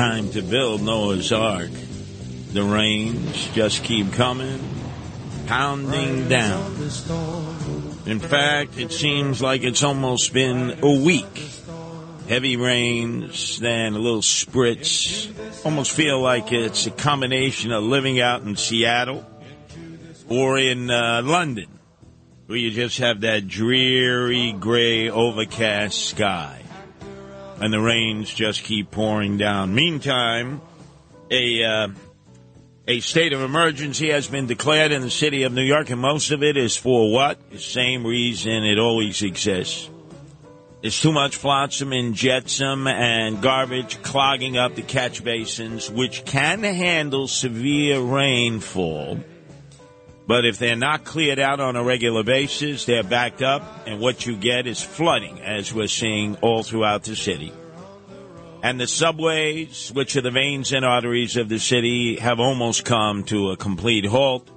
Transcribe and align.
Time 0.00 0.30
to 0.30 0.40
build 0.40 0.80
Noah's 0.80 1.30
Ark. 1.30 1.68
The 2.54 2.62
rains 2.62 3.48
just 3.48 3.84
keep 3.84 4.14
coming, 4.14 4.58
pounding 5.46 6.26
down. 6.26 6.72
In 8.06 8.18
fact, 8.18 8.78
it 8.78 8.92
seems 8.92 9.42
like 9.42 9.62
it's 9.62 9.82
almost 9.82 10.32
been 10.32 10.78
a 10.82 11.04
week. 11.04 11.50
Heavy 12.30 12.56
rains, 12.56 13.60
then 13.60 13.92
a 13.92 13.98
little 13.98 14.22
spritz. 14.22 15.66
Almost 15.66 15.92
feel 15.92 16.18
like 16.18 16.50
it's 16.50 16.86
a 16.86 16.90
combination 16.90 17.70
of 17.70 17.84
living 17.84 18.20
out 18.20 18.40
in 18.40 18.56
Seattle 18.56 19.26
or 20.30 20.58
in 20.58 20.90
uh, 20.90 21.20
London, 21.22 21.68
where 22.46 22.56
you 22.56 22.70
just 22.70 22.96
have 23.00 23.20
that 23.20 23.46
dreary, 23.46 24.52
gray, 24.52 25.10
overcast 25.10 26.06
sky 26.06 26.59
and 27.60 27.72
the 27.72 27.80
rains 27.80 28.32
just 28.32 28.64
keep 28.64 28.90
pouring 28.90 29.36
down. 29.36 29.74
Meantime, 29.74 30.60
a 31.30 31.64
uh, 31.64 31.88
a 32.88 33.00
state 33.00 33.32
of 33.32 33.40
emergency 33.40 34.10
has 34.10 34.26
been 34.26 34.46
declared 34.46 34.90
in 34.90 35.02
the 35.02 35.10
city 35.10 35.44
of 35.44 35.52
New 35.52 35.62
York, 35.62 35.90
and 35.90 36.00
most 36.00 36.32
of 36.32 36.42
it 36.42 36.56
is 36.56 36.76
for 36.76 37.12
what? 37.12 37.50
The 37.50 37.58
same 37.58 38.04
reason 38.04 38.64
it 38.64 38.78
always 38.78 39.22
exists. 39.22 39.88
There's 40.80 40.98
too 40.98 41.12
much 41.12 41.36
flotsam 41.36 41.92
and 41.92 42.14
jetsam 42.14 42.86
and 42.86 43.42
garbage 43.42 44.02
clogging 44.02 44.56
up 44.56 44.74
the 44.74 44.82
catch 44.82 45.22
basins, 45.22 45.90
which 45.90 46.24
can 46.24 46.62
handle 46.62 47.28
severe 47.28 48.00
rainfall. 48.00 49.20
But 50.30 50.44
if 50.44 50.60
they're 50.60 50.76
not 50.76 51.02
cleared 51.02 51.40
out 51.40 51.58
on 51.58 51.74
a 51.74 51.82
regular 51.82 52.22
basis, 52.22 52.84
they're 52.84 53.02
backed 53.02 53.42
up, 53.42 53.64
and 53.88 53.98
what 53.98 54.26
you 54.26 54.36
get 54.36 54.68
is 54.68 54.80
flooding, 54.80 55.40
as 55.40 55.74
we're 55.74 55.88
seeing 55.88 56.36
all 56.36 56.62
throughout 56.62 57.02
the 57.02 57.16
city. 57.16 57.52
And 58.62 58.78
the 58.78 58.86
subways, 58.86 59.90
which 59.92 60.14
are 60.14 60.20
the 60.20 60.30
veins 60.30 60.72
and 60.72 60.84
arteries 60.84 61.36
of 61.36 61.48
the 61.48 61.58
city, 61.58 62.14
have 62.20 62.38
almost 62.38 62.84
come 62.84 63.24
to 63.24 63.50
a 63.50 63.56
complete 63.56 64.06
halt. 64.06 64.48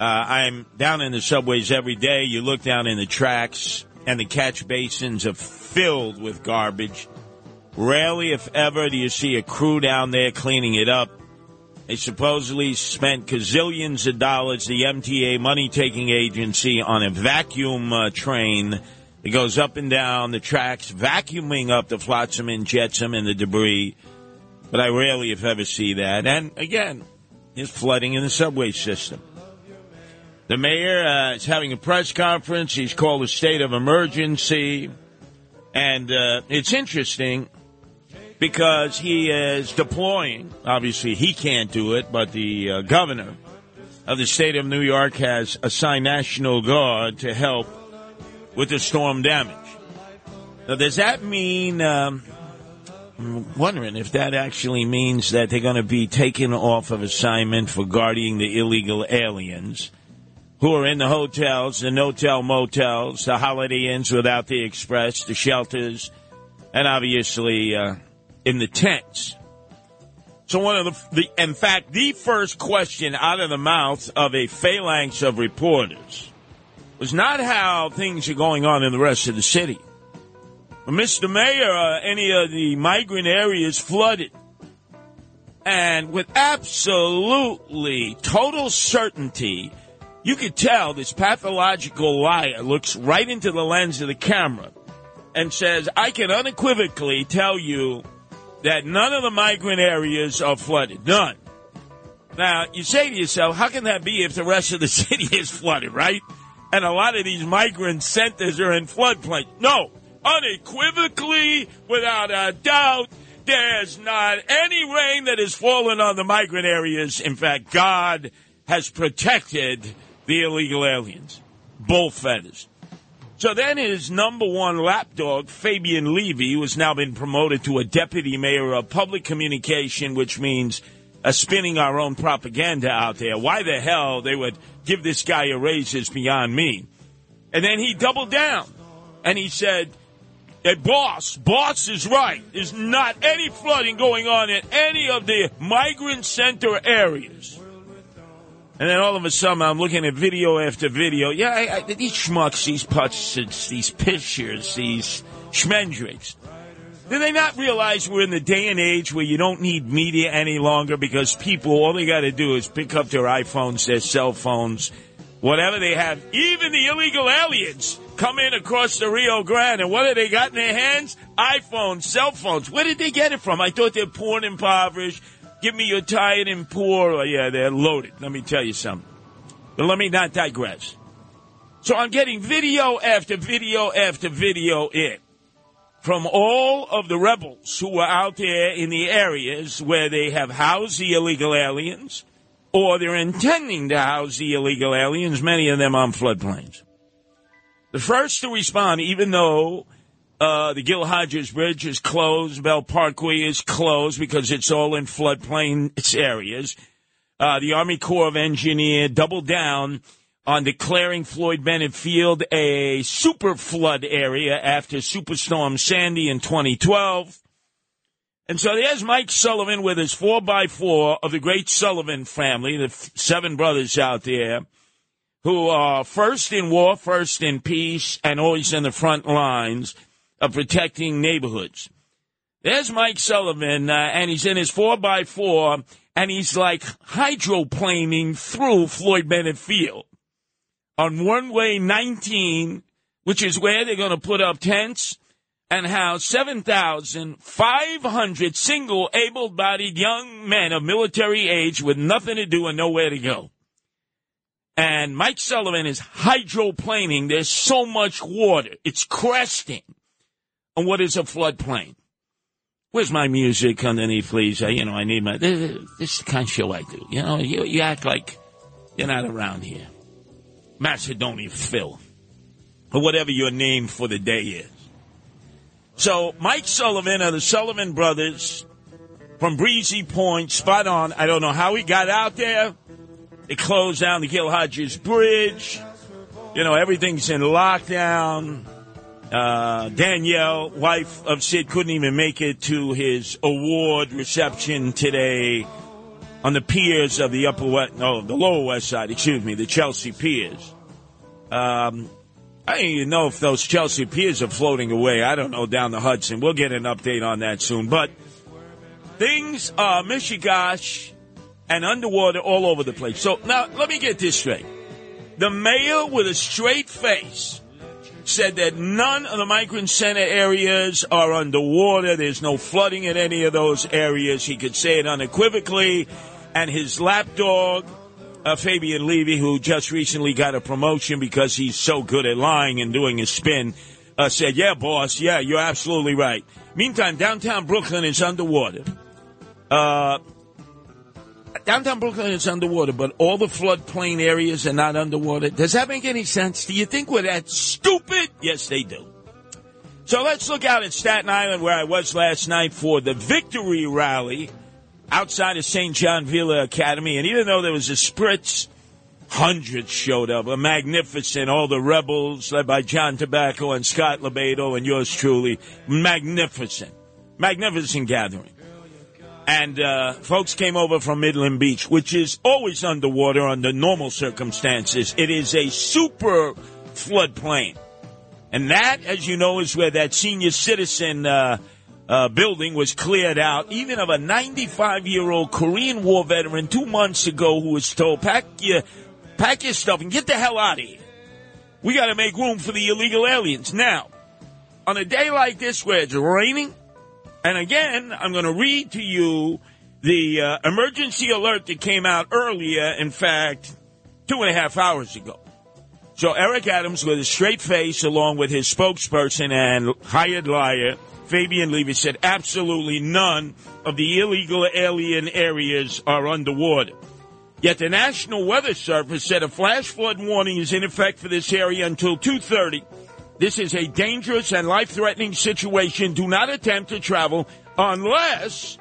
Uh, 0.00 0.02
I'm 0.02 0.64
down 0.78 1.02
in 1.02 1.12
the 1.12 1.20
subways 1.20 1.70
every 1.70 1.96
day. 1.96 2.22
You 2.22 2.40
look 2.40 2.62
down 2.62 2.86
in 2.86 2.96
the 2.96 3.04
tracks, 3.04 3.84
and 4.06 4.18
the 4.18 4.24
catch 4.24 4.66
basins 4.66 5.26
are 5.26 5.34
filled 5.34 6.18
with 6.18 6.42
garbage. 6.42 7.06
Rarely, 7.76 8.32
if 8.32 8.48
ever, 8.54 8.88
do 8.88 8.96
you 8.96 9.10
see 9.10 9.36
a 9.36 9.42
crew 9.42 9.80
down 9.80 10.10
there 10.10 10.30
cleaning 10.30 10.74
it 10.74 10.88
up. 10.88 11.10
They 11.86 11.96
supposedly 11.96 12.72
spent 12.74 13.26
gazillions 13.26 14.06
of 14.06 14.18
dollars, 14.18 14.66
the 14.66 14.84
MTA 14.84 15.38
money 15.38 15.68
taking 15.68 16.08
agency, 16.08 16.80
on 16.80 17.02
a 17.02 17.10
vacuum 17.10 17.92
uh, 17.92 18.08
train 18.08 18.80
that 19.22 19.30
goes 19.30 19.58
up 19.58 19.76
and 19.76 19.90
down 19.90 20.30
the 20.30 20.40
tracks, 20.40 20.90
vacuuming 20.90 21.70
up 21.70 21.88
the 21.88 21.98
flotsam 21.98 22.48
and 22.48 22.66
jetsam 22.66 23.12
and 23.12 23.26
the 23.26 23.34
debris. 23.34 23.96
But 24.70 24.80
I 24.80 24.88
rarely, 24.88 25.30
if 25.30 25.44
ever, 25.44 25.66
see 25.66 25.94
that. 25.94 26.26
And 26.26 26.52
again, 26.56 27.04
there's 27.54 27.70
flooding 27.70 28.14
in 28.14 28.22
the 28.22 28.30
subway 28.30 28.72
system. 28.72 29.20
The 30.46 30.56
mayor 30.56 31.04
uh, 31.06 31.34
is 31.34 31.44
having 31.44 31.72
a 31.72 31.76
press 31.76 32.12
conference. 32.12 32.74
He's 32.74 32.94
called 32.94 33.22
a 33.22 33.28
state 33.28 33.60
of 33.60 33.72
emergency. 33.72 34.90
And 35.74 36.10
uh, 36.10 36.42
it's 36.48 36.72
interesting 36.72 37.48
because 38.48 38.98
he 38.98 39.30
is 39.30 39.72
deploying. 39.72 40.52
Obviously, 40.66 41.14
he 41.14 41.32
can't 41.32 41.72
do 41.72 41.94
it, 41.94 42.12
but 42.12 42.30
the 42.32 42.70
uh, 42.70 42.80
governor 42.82 43.34
of 44.06 44.18
the 44.18 44.26
state 44.26 44.54
of 44.56 44.66
New 44.66 44.82
York 44.82 45.14
has 45.14 45.56
assigned 45.62 46.04
National 46.04 46.60
Guard 46.60 47.20
to 47.20 47.32
help 47.32 47.66
with 48.54 48.68
the 48.68 48.78
storm 48.78 49.22
damage. 49.22 49.56
Now, 50.68 50.74
does 50.74 50.96
that 50.96 51.22
mean? 51.22 51.80
Um, 51.80 52.22
I'm 53.18 53.54
wondering 53.56 53.96
if 53.96 54.12
that 54.12 54.34
actually 54.34 54.84
means 54.84 55.30
that 55.30 55.48
they're 55.48 55.60
going 55.60 55.76
to 55.76 55.82
be 55.82 56.06
taken 56.06 56.52
off 56.52 56.90
of 56.90 57.02
assignment 57.02 57.70
for 57.70 57.86
guarding 57.86 58.36
the 58.36 58.58
illegal 58.58 59.06
aliens 59.08 59.90
who 60.60 60.74
are 60.74 60.84
in 60.86 60.98
the 60.98 61.08
hotels, 61.08 61.80
the 61.80 61.90
no-tell 61.90 62.42
motels, 62.42 63.24
the 63.24 63.38
Holiday 63.38 63.86
Inns 63.86 64.12
without 64.12 64.48
the 64.48 64.64
express, 64.64 65.24
the 65.24 65.34
shelters, 65.34 66.10
and 66.74 66.86
obviously 66.86 67.74
uh, 67.74 67.94
in 68.44 68.58
the 68.58 68.66
tents. 68.66 69.36
So 70.46 70.58
one 70.58 70.76
of 70.76 70.84
the, 70.84 71.22
the, 71.22 71.42
in 71.42 71.54
fact, 71.54 71.92
the 71.92 72.12
first 72.12 72.58
question 72.58 73.14
out 73.14 73.40
of 73.40 73.50
the 73.50 73.58
mouth 73.58 74.10
of 74.14 74.34
a 74.34 74.46
phalanx 74.46 75.22
of 75.22 75.38
reporters 75.38 76.30
was 76.98 77.14
not 77.14 77.40
how 77.40 77.90
things 77.90 78.28
are 78.28 78.34
going 78.34 78.64
on 78.64 78.82
in 78.82 78.92
the 78.92 78.98
rest 78.98 79.26
of 79.28 79.36
the 79.36 79.42
city. 79.42 79.78
But 80.84 80.92
Mr. 80.92 81.30
Mayor, 81.30 81.70
uh, 81.70 82.00
any 82.02 82.30
of 82.32 82.50
the 82.50 82.76
migrant 82.76 83.26
areas 83.26 83.78
flooded. 83.78 84.30
And 85.64 86.12
with 86.12 86.26
absolutely 86.36 88.16
total 88.20 88.68
certainty, 88.68 89.72
you 90.22 90.36
could 90.36 90.56
tell 90.56 90.92
this 90.92 91.12
pathological 91.12 92.22
liar 92.22 92.62
looks 92.62 92.96
right 92.96 93.28
into 93.28 93.50
the 93.50 93.64
lens 93.64 94.02
of 94.02 94.08
the 94.08 94.14
camera 94.14 94.72
and 95.34 95.52
says, 95.52 95.88
I 95.96 96.10
can 96.10 96.30
unequivocally 96.30 97.24
tell 97.24 97.58
you 97.58 98.02
that 98.64 98.86
none 98.86 99.12
of 99.12 99.22
the 99.22 99.30
migrant 99.30 99.78
areas 99.78 100.40
are 100.40 100.56
flooded. 100.56 101.06
None. 101.06 101.36
Now, 102.36 102.64
you 102.72 102.82
say 102.82 103.10
to 103.10 103.14
yourself, 103.14 103.56
how 103.56 103.68
can 103.68 103.84
that 103.84 104.02
be 104.02 104.24
if 104.24 104.34
the 104.34 104.42
rest 104.42 104.72
of 104.72 104.80
the 104.80 104.88
city 105.02 105.36
is 105.36 105.50
flooded, 105.50 105.92
right? 105.92 106.22
And 106.72 106.84
a 106.84 106.90
lot 106.90 107.16
of 107.16 107.24
these 107.24 107.44
migrant 107.44 108.02
centers 108.02 108.58
are 108.58 108.72
in 108.72 108.86
floodplain. 108.86 109.44
No, 109.60 109.92
unequivocally, 110.24 111.68
without 111.88 112.30
a 112.30 112.52
doubt, 112.52 113.10
there's 113.44 113.98
not 113.98 114.38
any 114.48 114.82
rain 114.92 115.24
that 115.24 115.38
has 115.38 115.54
fallen 115.54 116.00
on 116.00 116.16
the 116.16 116.24
migrant 116.24 116.66
areas. 116.66 117.20
In 117.20 117.36
fact, 117.36 117.70
God 117.70 118.30
has 118.66 118.88
protected 118.88 119.86
the 120.24 120.42
illegal 120.42 120.86
aliens. 120.86 121.40
Bull 121.78 122.10
feathers. 122.10 122.66
So 123.36 123.52
then 123.52 123.78
his 123.78 124.10
number 124.10 124.46
one 124.46 124.78
lapdog, 124.78 125.48
Fabien 125.48 126.14
Levy, 126.14 126.52
who 126.52 126.62
has 126.62 126.76
now 126.76 126.94
been 126.94 127.14
promoted 127.14 127.64
to 127.64 127.78
a 127.78 127.84
deputy 127.84 128.36
mayor 128.36 128.72
of 128.74 128.88
public 128.88 129.24
communication, 129.24 130.14
which 130.14 130.38
means 130.38 130.82
uh, 131.24 131.32
spinning 131.32 131.76
our 131.78 131.98
own 131.98 132.14
propaganda 132.14 132.90
out 132.90 133.16
there. 133.16 133.36
Why 133.36 133.62
the 133.62 133.80
hell 133.80 134.22
they 134.22 134.36
would 134.36 134.56
give 134.84 135.02
this 135.02 135.22
guy 135.22 135.48
a 135.48 135.58
raise 135.58 135.94
is 135.94 136.08
beyond 136.08 136.54
me. 136.54 136.86
And 137.52 137.64
then 137.64 137.78
he 137.78 137.94
doubled 137.94 138.30
down 138.30 138.72
and 139.24 139.36
he 139.36 139.48
said, 139.48 139.90
Hey, 140.62 140.76
boss, 140.76 141.36
boss 141.36 141.88
is 141.88 142.06
right. 142.06 142.42
There's 142.52 142.72
not 142.72 143.16
any 143.22 143.50
flooding 143.50 143.98
going 143.98 144.26
on 144.26 144.48
in 144.48 144.62
any 144.72 145.10
of 145.10 145.26
the 145.26 145.50
migrant 145.60 146.24
center 146.24 146.80
areas. 146.82 147.60
And 148.78 148.90
then 148.90 148.98
all 148.98 149.14
of 149.14 149.24
a 149.24 149.30
sudden, 149.30 149.62
I'm 149.62 149.78
looking 149.78 150.04
at 150.04 150.14
video 150.14 150.58
after 150.58 150.88
video. 150.88 151.30
Yeah, 151.30 151.50
I, 151.50 151.76
I, 151.76 151.80
these 151.94 152.12
schmucks, 152.12 152.64
these 152.64 152.82
putts, 152.82 153.34
these 153.68 153.90
pictures, 153.90 154.74
these 154.74 155.22
schmendricks. 155.52 156.34
Do 157.08 157.18
they 157.18 157.32
not 157.32 157.56
realize 157.56 158.08
we're 158.08 158.22
in 158.22 158.30
the 158.30 158.40
day 158.40 158.68
and 158.68 158.80
age 158.80 159.12
where 159.12 159.24
you 159.24 159.36
don't 159.36 159.60
need 159.60 159.92
media 159.92 160.32
any 160.32 160.58
longer 160.58 160.96
because 160.96 161.36
people, 161.36 161.72
all 161.72 161.92
they 161.92 162.06
got 162.06 162.20
to 162.20 162.32
do 162.32 162.56
is 162.56 162.66
pick 162.66 162.96
up 162.96 163.10
their 163.10 163.24
iPhones, 163.24 163.86
their 163.86 164.00
cell 164.00 164.32
phones, 164.32 164.90
whatever 165.40 165.78
they 165.78 165.94
have. 165.94 166.20
Even 166.32 166.72
the 166.72 166.86
illegal 166.86 167.28
aliens 167.28 168.00
come 168.16 168.38
in 168.38 168.54
across 168.54 168.98
the 168.98 169.08
Rio 169.08 169.42
Grande, 169.44 169.82
and 169.82 169.90
what 169.90 170.06
have 170.06 170.16
they 170.16 170.28
got 170.28 170.48
in 170.48 170.54
their 170.54 170.72
hands? 170.72 171.16
iPhones, 171.36 172.04
cell 172.04 172.32
phones. 172.32 172.70
Where 172.70 172.84
did 172.84 172.98
they 172.98 173.10
get 173.10 173.32
it 173.32 173.40
from? 173.40 173.60
I 173.60 173.70
thought 173.70 173.92
they're 173.92 174.06
poor 174.06 174.36
and 174.36 174.46
impoverished. 174.46 175.22
Give 175.64 175.74
me 175.74 175.84
your 175.84 176.02
tired 176.02 176.46
and 176.46 176.68
poor. 176.68 177.12
Oh, 177.12 177.22
yeah, 177.22 177.48
they're 177.48 177.70
loaded. 177.70 178.12
Let 178.20 178.30
me 178.30 178.42
tell 178.42 178.62
you 178.62 178.74
something. 178.74 179.08
But 179.78 179.86
let 179.86 179.96
me 179.96 180.10
not 180.10 180.34
digress. 180.34 180.94
So 181.80 181.96
I'm 181.96 182.10
getting 182.10 182.42
video 182.42 183.00
after 183.00 183.38
video 183.38 183.90
after 183.90 184.28
video 184.28 184.90
in 184.90 185.16
from 186.02 186.26
all 186.30 186.86
of 186.90 187.08
the 187.08 187.18
rebels 187.18 187.78
who 187.78 187.98
are 187.98 188.06
out 188.06 188.36
there 188.36 188.74
in 188.74 188.90
the 188.90 189.08
areas 189.08 189.80
where 189.80 190.10
they 190.10 190.32
have 190.32 190.50
housed 190.50 191.00
the 191.00 191.14
illegal 191.14 191.54
aliens 191.54 192.26
or 192.72 192.98
they're 192.98 193.16
intending 193.16 193.88
to 193.88 193.98
house 193.98 194.36
the 194.36 194.52
illegal 194.52 194.94
aliens, 194.94 195.42
many 195.42 195.70
of 195.70 195.78
them 195.78 195.94
on 195.94 196.12
floodplains. 196.12 196.82
The 197.92 198.00
first 198.00 198.42
to 198.42 198.52
respond, 198.52 199.00
even 199.00 199.30
though 199.30 199.86
Uh, 200.40 200.72
the 200.72 200.82
Gil 200.82 201.04
Hodges 201.04 201.52
Bridge 201.52 201.86
is 201.86 202.00
closed. 202.00 202.62
Belt 202.62 202.88
Parkway 202.88 203.36
is 203.36 203.60
closed 203.60 204.18
because 204.18 204.50
it's 204.50 204.70
all 204.70 204.96
in 204.96 205.06
floodplain 205.06 205.92
areas. 206.16 206.74
Uh, 207.38 207.60
the 207.60 207.72
Army 207.72 207.98
Corps 207.98 208.28
of 208.28 208.36
Engineers 208.36 209.10
doubled 209.10 209.46
down 209.46 210.02
on 210.46 210.64
declaring 210.64 211.24
Floyd 211.24 211.64
Bennett 211.64 211.94
Field 211.94 212.42
a 212.50 213.02
super 213.02 213.54
flood 213.54 214.04
area 214.04 214.58
after 214.58 214.98
Superstorm 214.98 215.78
Sandy 215.78 216.28
in 216.28 216.40
2012. 216.40 217.38
And 218.48 218.60
so 218.60 218.74
there's 218.74 219.02
Mike 219.02 219.30
Sullivan 219.30 219.82
with 219.82 219.98
his 219.98 220.14
4x4 220.14 221.18
of 221.22 221.32
the 221.32 221.38
great 221.38 221.68
Sullivan 221.68 222.24
family, 222.24 222.76
the 222.76 222.90
seven 223.14 223.56
brothers 223.56 223.98
out 223.98 224.24
there, 224.24 224.60
who 225.44 225.68
are 225.68 226.04
first 226.04 226.52
in 226.52 226.70
war, 226.70 226.96
first 226.96 227.42
in 227.42 227.60
peace, 227.60 228.18
and 228.22 228.38
always 228.38 228.72
in 228.72 228.82
the 228.82 228.92
front 228.92 229.26
lines 229.26 229.94
of 230.44 230.52
protecting 230.52 231.20
neighborhoods. 231.22 231.88
There's 232.62 232.92
Mike 232.92 233.18
Sullivan, 233.18 233.88
uh, 233.88 233.94
and 233.94 234.30
he's 234.30 234.44
in 234.44 234.58
his 234.58 234.70
4x4, 234.70 235.82
and 236.14 236.30
he's 236.30 236.54
like 236.54 236.82
hydroplaning 236.82 238.36
through 238.36 238.88
Floyd 238.88 239.26
Bennett 239.26 239.56
Field 239.56 240.04
on 240.98 241.24
one 241.24 241.48
way 241.48 241.78
19, 241.78 242.82
which 243.22 243.42
is 243.42 243.58
where 243.58 243.86
they're 243.86 243.96
going 243.96 244.10
to 244.10 244.18
put 244.18 244.42
up 244.42 244.58
tents 244.58 245.16
and 245.70 245.86
house 245.86 246.26
7,500 246.26 248.54
single 248.54 249.08
able 249.14 249.48
bodied 249.48 249.96
young 249.96 250.46
men 250.46 250.72
of 250.72 250.82
military 250.82 251.48
age 251.48 251.82
with 251.82 251.96
nothing 251.96 252.36
to 252.36 252.44
do 252.44 252.66
and 252.66 252.76
nowhere 252.76 253.08
to 253.08 253.18
go. 253.18 253.50
And 254.76 255.16
Mike 255.16 255.38
Sullivan 255.38 255.86
is 255.86 256.00
hydroplaning. 256.00 257.28
There's 257.28 257.48
so 257.48 257.86
much 257.86 258.22
water. 258.22 258.74
It's 258.84 259.04
cresting 259.04 259.84
on 260.76 260.86
what 260.86 261.00
is 261.00 261.16
a 261.16 261.22
floodplain. 261.22 261.94
Where's 262.90 263.10
my 263.10 263.26
music 263.26 263.84
underneath, 263.84 264.28
please? 264.28 264.62
Uh, 264.62 264.68
you 264.68 264.84
know, 264.84 264.92
I 264.92 265.04
need 265.04 265.24
my. 265.24 265.36
This, 265.36 265.78
this 265.98 266.12
is 266.12 266.18
the 266.18 266.24
kind 266.24 266.44
of 266.44 266.50
show 266.50 266.72
I 266.72 266.82
do. 266.82 267.06
You 267.10 267.22
know, 267.22 267.38
you, 267.38 267.64
you 267.64 267.80
act 267.80 268.04
like 268.04 268.38
you're 268.96 269.08
not 269.08 269.24
around 269.24 269.64
here. 269.64 269.88
Macedonia 270.78 271.50
Phil, 271.50 271.98
or 272.92 273.02
whatever 273.02 273.30
your 273.30 273.50
name 273.50 273.88
for 273.88 274.06
the 274.06 274.18
day 274.18 274.42
is. 274.42 274.70
So, 275.96 276.34
Mike 276.40 276.66
Sullivan 276.66 277.22
of 277.22 277.32
the 277.32 277.40
Sullivan 277.40 277.92
Brothers 277.92 278.64
from 279.38 279.56
Breezy 279.56 280.02
Point, 280.02 280.52
spot 280.52 280.86
on. 280.86 281.12
I 281.12 281.26
don't 281.26 281.40
know 281.40 281.52
how 281.52 281.74
he 281.74 281.82
got 281.82 282.08
out 282.08 282.36
there. 282.36 282.74
They 283.48 283.56
closed 283.56 284.00
down 284.00 284.20
the 284.20 284.28
Gil 284.28 284.50
Hodges 284.50 284.96
Bridge. 284.96 285.80
You 286.54 286.64
know, 286.64 286.74
everything's 286.74 287.28
in 287.30 287.40
lockdown. 287.40 288.64
Uh, 289.34 289.88
Danielle, 289.88 290.70
wife 290.70 291.26
of 291.26 291.42
Sid, 291.42 291.68
couldn't 291.68 291.90
even 291.90 292.14
make 292.14 292.40
it 292.40 292.60
to 292.60 292.92
his 292.92 293.36
award 293.42 294.12
reception 294.12 294.92
today 294.92 295.66
on 296.44 296.52
the 296.52 296.60
piers 296.60 297.18
of 297.18 297.32
the 297.32 297.48
upper 297.48 297.68
west, 297.68 297.96
no, 297.96 298.20
the 298.20 298.36
lower 298.36 298.64
west 298.64 298.86
side, 298.86 299.10
excuse 299.10 299.42
me, 299.42 299.54
the 299.56 299.66
Chelsea 299.66 300.12
piers. 300.12 300.72
Um, 301.50 302.08
I 302.68 302.76
don't 302.76 302.84
even 302.84 303.08
know 303.08 303.26
if 303.26 303.40
those 303.40 303.60
Chelsea 303.60 304.06
piers 304.06 304.40
are 304.40 304.46
floating 304.46 304.92
away. 304.92 305.20
I 305.24 305.34
don't 305.34 305.50
know 305.50 305.66
down 305.66 305.90
the 305.90 305.98
Hudson. 305.98 306.38
We'll 306.38 306.54
get 306.54 306.70
an 306.70 306.84
update 306.84 307.26
on 307.26 307.40
that 307.40 307.60
soon. 307.60 307.88
But 307.88 308.10
things 309.18 309.72
are 309.76 310.04
mishigash 310.04 311.10
and 311.68 311.84
underwater 311.84 312.38
all 312.38 312.66
over 312.66 312.84
the 312.84 312.92
place. 312.92 313.20
So 313.20 313.40
now 313.44 313.66
let 313.66 313.88
me 313.88 313.98
get 313.98 314.20
this 314.20 314.36
straight. 314.36 314.64
The 315.38 315.50
mayor 315.50 316.06
with 316.06 316.28
a 316.28 316.34
straight 316.34 316.88
face 316.88 317.60
said 318.28 318.56
that 318.56 318.76
none 318.76 319.26
of 319.26 319.38
the 319.38 319.46
migrant 319.46 319.90
center 319.90 320.20
areas 320.20 321.04
are 321.10 321.32
underwater. 321.32 322.16
There's 322.16 322.42
no 322.42 322.56
flooding 322.56 323.04
in 323.04 323.16
any 323.16 323.44
of 323.44 323.52
those 323.52 323.86
areas. 323.86 324.44
He 324.44 324.56
could 324.56 324.74
say 324.74 324.98
it 324.98 325.06
unequivocally. 325.06 326.08
And 326.54 326.70
his 326.70 327.00
lapdog, 327.00 327.86
uh, 328.44 328.56
Fabien 328.56 329.06
Levy, 329.06 329.38
who 329.38 329.58
just 329.58 329.90
recently 329.90 330.32
got 330.32 330.54
a 330.54 330.60
promotion 330.60 331.20
because 331.20 331.56
he's 331.56 331.76
so 331.76 332.02
good 332.02 332.26
at 332.26 332.36
lying 332.36 332.80
and 332.80 332.92
doing 332.92 333.18
his 333.18 333.30
spin, 333.30 333.74
uh, 334.16 334.28
said, 334.28 334.56
Yeah, 334.56 334.74
boss, 334.74 335.20
yeah, 335.20 335.40
you're 335.40 335.58
absolutely 335.58 336.14
right. 336.14 336.44
Meantime, 336.74 337.16
downtown 337.16 337.66
Brooklyn 337.66 338.04
is 338.04 338.22
underwater. 338.22 338.84
Uh, 339.70 340.18
downtown 341.64 342.00
Brooklyn 342.00 342.32
is 342.32 342.48
underwater, 342.48 342.92
but 342.92 343.14
all 343.18 343.38
the 343.38 343.46
floodplain 343.46 344.20
areas 344.20 344.66
are 344.66 344.72
not 344.72 344.96
underwater. 344.96 345.50
Does 345.50 345.72
that 345.72 345.88
make 345.88 346.04
any 346.04 346.24
sense? 346.24 346.64
Do 346.64 346.72
you 346.72 346.86
think 346.86 347.10
we're 347.10 347.22
that 347.22 347.48
stupid? 347.48 348.28
Yes, 348.40 348.68
they 348.68 348.82
do. 348.82 349.06
So 350.06 350.22
let's 350.22 350.48
look 350.48 350.64
out 350.64 350.82
at 350.82 350.92
Staten 350.92 351.30
Island, 351.30 351.62
where 351.62 351.78
I 351.78 351.84
was 351.84 352.14
last 352.14 352.48
night 352.48 352.74
for 352.74 353.00
the 353.00 353.14
victory 353.14 353.86
rally 353.86 354.50
outside 355.10 355.56
of 355.56 355.64
St. 355.64 355.94
John 355.94 356.26
Villa 356.26 356.62
Academy. 356.62 357.16
And 357.16 357.26
even 357.26 357.46
though 357.46 357.62
there 357.62 357.72
was 357.72 357.88
a 357.88 357.94
spritz, 357.94 358.68
hundreds 359.28 359.90
showed 359.90 360.30
up, 360.30 360.46
a 360.46 360.56
magnificent, 360.56 361.48
all 361.48 361.68
the 361.68 361.80
rebels 361.80 362.52
led 362.52 362.66
by 362.66 362.82
John 362.82 363.16
Tabacco 363.16 363.74
and 363.74 363.86
Scott 363.86 364.20
LoBaido 364.20 364.76
and 364.76 364.84
yours 364.84 365.10
truly. 365.10 365.58
Magnificent, 365.88 366.92
magnificent 367.38 368.06
gathering. 368.06 368.53
And 369.46 369.78
uh, 369.78 370.14
folks 370.14 370.54
came 370.54 370.76
over 370.76 371.00
from 371.00 371.20
Midland 371.20 371.60
Beach, 371.60 371.90
which 371.90 372.14
is 372.14 372.38
always 372.42 372.82
underwater 372.82 373.46
under 373.46 373.72
normal 373.72 374.10
circumstances. 374.10 375.14
It 375.18 375.30
is 375.30 375.54
a 375.54 375.68
super 375.68 376.54
floodplain. 376.94 377.76
And 378.52 378.70
that, 378.70 379.04
as 379.04 379.26
you 379.26 379.36
know, 379.36 379.58
is 379.58 379.76
where 379.76 379.90
that 379.90 380.14
senior 380.14 380.50
citizen 380.50 381.26
uh, 381.26 381.58
uh, 382.08 382.28
building 382.28 382.74
was 382.74 382.94
cleared 382.94 383.38
out, 383.38 383.70
even 383.72 383.98
of 383.98 384.08
a 384.08 384.18
95 384.18 385.06
year 385.06 385.30
old 385.30 385.50
Korean 385.50 386.02
War 386.04 386.24
veteran 386.24 386.68
two 386.68 386.86
months 386.86 387.26
ago 387.26 387.60
who 387.60 387.72
was 387.72 387.94
told, 387.94 388.22
pack 388.22 388.44
your, 388.60 388.82
pack 389.36 389.64
your 389.64 389.72
stuff 389.72 390.00
and 390.00 390.10
get 390.10 390.26
the 390.26 390.34
hell 390.34 390.58
out 390.58 390.78
of 390.78 390.84
here. 390.84 391.00
We 391.82 391.94
got 391.94 392.06
to 392.06 392.14
make 392.14 392.34
room 392.36 392.58
for 392.58 392.72
the 392.72 392.88
illegal 392.88 393.26
aliens. 393.26 393.74
Now, 393.74 394.08
on 394.86 394.96
a 394.96 395.04
day 395.04 395.30
like 395.30 395.58
this 395.58 395.84
where 395.84 396.00
it's 396.00 396.14
raining, 396.14 396.74
and 397.44 397.58
again, 397.58 398.10
I'm 398.18 398.32
going 398.32 398.46
to 398.46 398.52
read 398.52 398.92
to 398.92 399.02
you 399.02 399.60
the 400.00 400.40
uh, 400.40 400.58
emergency 400.64 401.30
alert 401.30 401.66
that 401.66 401.80
came 401.80 402.06
out 402.06 402.28
earlier, 402.32 402.92
in 402.92 403.10
fact, 403.10 403.76
two 404.26 404.42
and 404.42 404.50
a 404.50 404.54
half 404.54 404.78
hours 404.78 405.14
ago. 405.14 405.38
So 406.16 406.32
Eric 406.32 406.66
Adams, 406.66 407.04
with 407.04 407.18
a 407.18 407.24
straight 407.24 407.60
face, 407.60 408.02
along 408.02 408.38
with 408.38 408.50
his 408.50 408.72
spokesperson 408.72 409.52
and 409.52 409.94
hired 410.04 410.46
liar, 410.46 410.94
Fabien 411.26 411.70
Levy, 411.70 411.92
said 411.92 412.16
absolutely 412.22 413.00
none 413.00 413.54
of 413.84 413.96
the 413.96 414.20
illegal 414.20 414.66
alien 414.72 415.28
areas 415.28 416.02
are 416.06 416.26
underwater. 416.28 416.92
Yet 417.60 417.78
the 417.78 417.88
National 417.88 418.46
Weather 418.46 418.74
Service 418.74 419.24
said 419.24 419.42
a 419.42 419.48
flash 419.48 419.88
flood 419.88 420.18
warning 420.18 420.58
is 420.58 420.72
in 420.72 420.84
effect 420.84 421.18
for 421.18 421.28
this 421.28 421.52
area 421.52 421.86
until 421.86 422.16
2.30 422.16 422.84
this 423.38 423.58
is 423.58 423.74
a 423.74 423.86
dangerous 423.86 424.52
and 424.52 424.68
life 424.68 424.90
threatening 424.90 425.32
situation. 425.32 426.12
Do 426.12 426.28
not 426.28 426.50
attempt 426.50 426.90
to 426.90 427.00
travel 427.00 427.48
unless, 427.76 428.78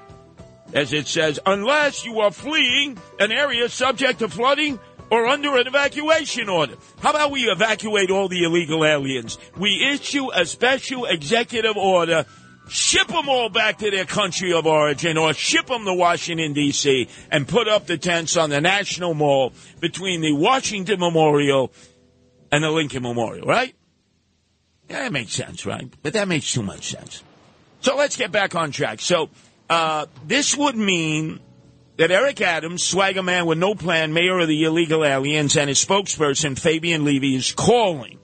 as 0.74 0.93
it 0.93 1.07
says, 1.07 1.39
unless 1.45 2.05
you 2.05 2.19
are 2.19 2.31
fleeing 2.31 2.98
an 3.19 3.31
area 3.31 3.67
subject 3.69 4.19
to 4.19 4.29
flooding 4.29 4.79
or 5.10 5.27
under 5.27 5.57
an 5.57 5.67
evacuation 5.67 6.50
order. 6.50 6.75
How 7.00 7.12
about 7.12 7.31
we 7.31 7.43
evacuate 7.43 8.12
all 8.12 8.27
the 8.27 8.43
illegal 8.43 8.86
aliens? 8.86 9.38
We 9.57 9.91
issue 9.91 10.31
a 10.33 10.45
special 10.45 11.05
executive 11.05 11.77
order. 11.77 12.25
Ship 12.69 13.07
them 13.07 13.27
all 13.27 13.50
back 13.50 13.79
to 13.79 13.91
their 13.91 14.05
country 14.05 14.53
of 14.53 14.65
origin 14.65 15.17
or 15.17 15.33
ship 15.33 15.67
them 15.67 15.83
to 15.83 15.93
Washington, 15.93 16.53
D.C. 16.53 17.10
and 17.29 17.45
put 17.45 17.67
up 17.67 17.88
the 17.88 17.98
tents 17.98 18.38
on 18.38 18.50
the 18.50 18.62
National 18.62 19.13
Mall 19.13 19.51
between 19.81 20.22
the 20.22 20.31
Washington 20.31 21.00
Memorial 21.00 21.74
and 22.51 22.63
the 22.63 22.72
Lincoln 22.72 23.03
Memorial, 23.03 23.45
right? 23.45 23.75
That 24.93 25.12
makes 25.12 25.33
sense, 25.33 25.65
right? 25.65 25.91
But 26.03 26.13
that 26.13 26.27
makes 26.27 26.53
too 26.53 26.62
much 26.62 26.91
sense. 26.91 27.23
So 27.81 27.95
let's 27.95 28.15
get 28.15 28.31
back 28.31 28.53
on 28.53 28.71
track. 28.71 29.01
So 29.01 29.29
uh, 29.67 30.05
this 30.25 30.55
would 30.55 30.75
mean 30.75 31.39
that 31.97 32.12
Eric 32.12 32.41
Adams, 32.41 32.83
swagger 32.83 33.23
man 33.23 33.47
with 33.47 33.57
no 33.57 33.73
plan, 33.73 34.13
mayor 34.13 34.38
of 34.39 34.47
the 34.47 34.63
illegal 34.63 35.03
aliens, 35.03 35.57
and 35.57 35.67
his 35.67 35.83
spokesperson, 35.83 36.57
Fabien 36.57 37.05
Levy, 37.05 37.35
is 37.35 37.51
calling 37.53 38.19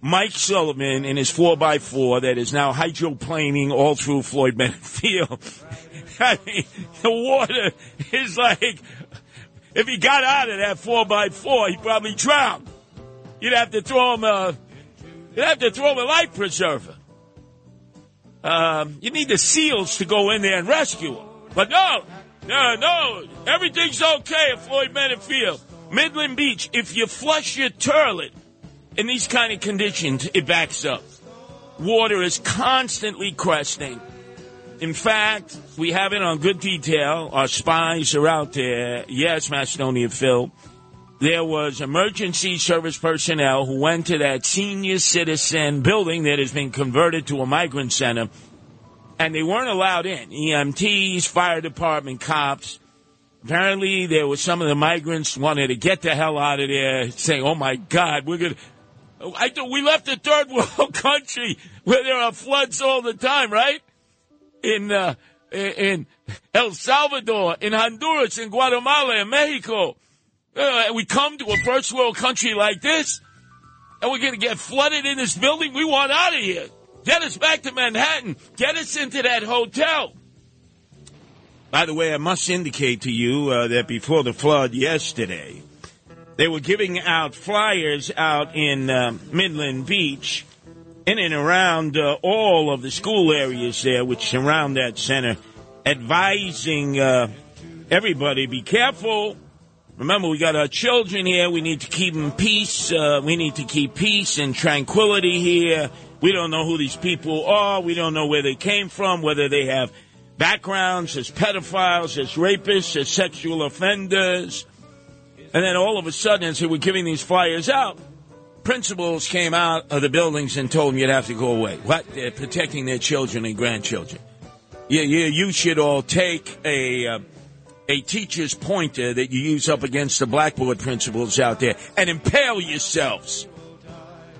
Mike 0.00 0.32
Sullivan 0.32 1.04
in 1.04 1.16
his 1.16 1.30
4x4 1.30 2.22
that 2.22 2.36
is 2.36 2.52
now 2.52 2.72
hydroplaning 2.72 3.70
all 3.70 3.94
through 3.94 4.22
Floyd 4.22 4.56
Bennett 4.56 4.74
Field. 4.74 5.40
I 6.18 6.36
mean, 6.44 6.64
the 7.02 7.10
water 7.12 7.70
is 8.12 8.36
like, 8.36 8.82
if 9.74 9.86
he 9.86 9.98
got 9.98 10.24
out 10.24 10.50
of 10.50 10.58
that 10.58 10.76
4x4, 10.78 11.68
he'd 11.70 11.80
probably 11.80 12.14
drown. 12.16 12.66
You'd 13.40 13.52
have 13.52 13.70
to 13.70 13.82
throw 13.82 14.14
him 14.14 14.24
a 14.24 14.56
You'd 15.34 15.44
have 15.44 15.58
to 15.60 15.70
throw 15.70 15.92
a 15.92 16.04
life 16.04 16.34
preserver. 16.34 16.96
Um, 18.44 18.98
you 19.00 19.10
need 19.10 19.28
the 19.28 19.38
SEALs 19.38 19.98
to 19.98 20.04
go 20.04 20.30
in 20.30 20.42
there 20.42 20.58
and 20.58 20.68
rescue 20.68 21.14
him. 21.14 21.26
But 21.54 21.70
no, 21.70 22.04
no, 22.46 22.74
no. 22.74 23.24
Everything's 23.46 24.02
okay 24.02 24.50
at 24.52 24.60
Floyd 24.60 24.92
Bennett 24.92 25.22
Field. 25.22 25.60
Midland 25.90 26.36
Beach, 26.36 26.70
if 26.72 26.96
you 26.96 27.06
flush 27.06 27.56
your 27.56 27.68
toilet 27.68 28.32
in 28.96 29.06
these 29.06 29.28
kind 29.28 29.52
of 29.52 29.60
conditions, 29.60 30.28
it 30.34 30.46
backs 30.46 30.84
up. 30.84 31.02
water 31.78 32.22
is 32.22 32.38
constantly 32.38 33.32
cresting. 33.32 34.00
In 34.80 34.94
fact, 34.94 35.56
we 35.78 35.92
have 35.92 36.12
it 36.12 36.22
on 36.22 36.38
good 36.38 36.58
detail. 36.58 37.30
Our 37.32 37.46
spies 37.46 38.14
are 38.14 38.26
out 38.26 38.52
there. 38.52 39.04
Yes, 39.08 39.50
Macedonia 39.50 40.08
Phil. 40.08 40.50
There 41.22 41.44
was 41.44 41.80
emergency 41.80 42.58
service 42.58 42.98
personnel 42.98 43.64
who 43.64 43.78
went 43.78 44.08
to 44.08 44.18
that 44.18 44.44
senior 44.44 44.98
citizen 44.98 45.80
building 45.80 46.24
that 46.24 46.40
has 46.40 46.52
been 46.52 46.72
converted 46.72 47.28
to 47.28 47.40
a 47.42 47.46
migrant 47.46 47.92
center, 47.92 48.28
and 49.20 49.32
they 49.32 49.44
weren't 49.44 49.68
allowed 49.68 50.04
in. 50.04 50.30
EMTs, 50.30 51.28
fire 51.28 51.60
department 51.60 52.20
cops. 52.20 52.80
Apparently, 53.44 54.06
there 54.06 54.26
were 54.26 54.36
some 54.36 54.62
of 54.62 54.66
the 54.66 54.74
migrants 54.74 55.36
wanted 55.36 55.68
to 55.68 55.76
get 55.76 56.02
the 56.02 56.12
hell 56.12 56.38
out 56.38 56.58
of 56.58 56.68
there, 56.68 57.08
saying, 57.12 57.44
"Oh 57.44 57.54
my 57.54 57.76
God, 57.76 58.26
we're 58.26 58.38
gonna." 58.38 58.56
I 59.20 59.52
we 59.70 59.80
left 59.80 60.08
a 60.08 60.16
third 60.16 60.48
world 60.50 60.92
country 60.92 61.56
where 61.84 62.02
there 62.02 62.16
are 62.18 62.32
floods 62.32 62.82
all 62.82 63.00
the 63.00 63.14
time, 63.14 63.52
right? 63.52 63.80
In 64.64 64.90
uh, 64.90 65.14
in 65.52 66.08
El 66.52 66.72
Salvador, 66.72 67.58
in 67.60 67.74
Honduras, 67.74 68.38
in 68.38 68.48
Guatemala, 68.48 69.20
in 69.20 69.30
Mexico. 69.30 69.96
Uh, 70.54 70.92
we 70.94 71.04
come 71.04 71.38
to 71.38 71.46
a 71.46 71.56
first 71.58 71.92
world 71.92 72.16
country 72.16 72.54
like 72.54 72.80
this, 72.82 73.20
and 74.00 74.10
we're 74.10 74.18
going 74.18 74.32
to 74.32 74.38
get 74.38 74.58
flooded 74.58 75.06
in 75.06 75.16
this 75.16 75.36
building. 75.36 75.72
We 75.72 75.84
want 75.84 76.12
out 76.12 76.34
of 76.34 76.40
here. 76.40 76.66
Get 77.04 77.22
us 77.22 77.36
back 77.36 77.62
to 77.62 77.72
Manhattan. 77.72 78.36
Get 78.56 78.76
us 78.76 78.96
into 78.96 79.22
that 79.22 79.42
hotel. 79.42 80.12
By 81.70 81.86
the 81.86 81.94
way, 81.94 82.12
I 82.12 82.18
must 82.18 82.50
indicate 82.50 83.02
to 83.02 83.10
you 83.10 83.48
uh, 83.48 83.68
that 83.68 83.88
before 83.88 84.22
the 84.22 84.34
flood 84.34 84.74
yesterday, 84.74 85.62
they 86.36 86.46
were 86.46 86.60
giving 86.60 87.00
out 87.00 87.34
flyers 87.34 88.10
out 88.14 88.54
in 88.54 88.90
uh, 88.90 89.16
Midland 89.32 89.86
Beach, 89.86 90.44
in 91.06 91.18
and 91.18 91.32
around 91.32 91.96
uh, 91.96 92.18
all 92.22 92.72
of 92.72 92.82
the 92.82 92.90
school 92.90 93.32
areas 93.32 93.82
there, 93.82 94.04
which 94.04 94.28
surround 94.28 94.76
that 94.76 94.98
center, 94.98 95.38
advising 95.86 97.00
uh, 97.00 97.28
everybody 97.90 98.46
be 98.46 98.60
careful. 98.60 99.36
Remember, 99.98 100.28
we 100.28 100.38
got 100.38 100.56
our 100.56 100.68
children 100.68 101.26
here. 101.26 101.50
We 101.50 101.60
need 101.60 101.82
to 101.82 101.88
keep 101.88 102.14
them 102.14 102.32
peace. 102.32 102.90
Uh, 102.90 103.20
we 103.22 103.36
need 103.36 103.56
to 103.56 103.64
keep 103.64 103.94
peace 103.94 104.38
and 104.38 104.54
tranquility 104.54 105.40
here. 105.40 105.90
We 106.20 106.32
don't 106.32 106.50
know 106.50 106.64
who 106.64 106.78
these 106.78 106.96
people 106.96 107.46
are. 107.46 107.80
We 107.80 107.94
don't 107.94 108.14
know 108.14 108.26
where 108.26 108.42
they 108.42 108.54
came 108.54 108.88
from, 108.88 109.22
whether 109.22 109.48
they 109.48 109.66
have 109.66 109.92
backgrounds 110.38 111.16
as 111.16 111.30
pedophiles, 111.30 112.18
as 112.18 112.32
rapists, 112.34 112.96
as 112.98 113.08
sexual 113.08 113.62
offenders. 113.64 114.66
And 115.52 115.62
then 115.62 115.76
all 115.76 115.98
of 115.98 116.06
a 116.06 116.12
sudden, 116.12 116.48
as 116.48 116.58
they 116.58 116.66
were 116.66 116.78
giving 116.78 117.04
these 117.04 117.22
flyers 117.22 117.68
out, 117.68 117.98
principals 118.64 119.28
came 119.28 119.52
out 119.52 119.92
of 119.92 120.00
the 120.00 120.08
buildings 120.08 120.56
and 120.56 120.70
told 120.70 120.94
them 120.94 120.98
you'd 120.98 121.10
have 121.10 121.26
to 121.26 121.34
go 121.34 121.54
away. 121.54 121.76
What? 121.78 122.06
They're 122.14 122.30
protecting 122.30 122.86
their 122.86 122.98
children 122.98 123.44
and 123.44 123.56
grandchildren. 123.56 124.22
Yeah, 124.88 125.02
yeah, 125.02 125.26
you 125.26 125.52
should 125.52 125.78
all 125.78 126.02
take 126.02 126.58
a 126.64 127.06
uh, 127.06 127.18
a 127.88 128.00
teacher's 128.00 128.54
pointer 128.54 129.14
that 129.14 129.30
you 129.30 129.40
use 129.40 129.68
up 129.68 129.82
against 129.82 130.18
the 130.18 130.26
blackboard 130.26 130.78
principals 130.78 131.38
out 131.40 131.60
there 131.60 131.76
and 131.96 132.08
impale 132.08 132.60
yourselves. 132.60 133.46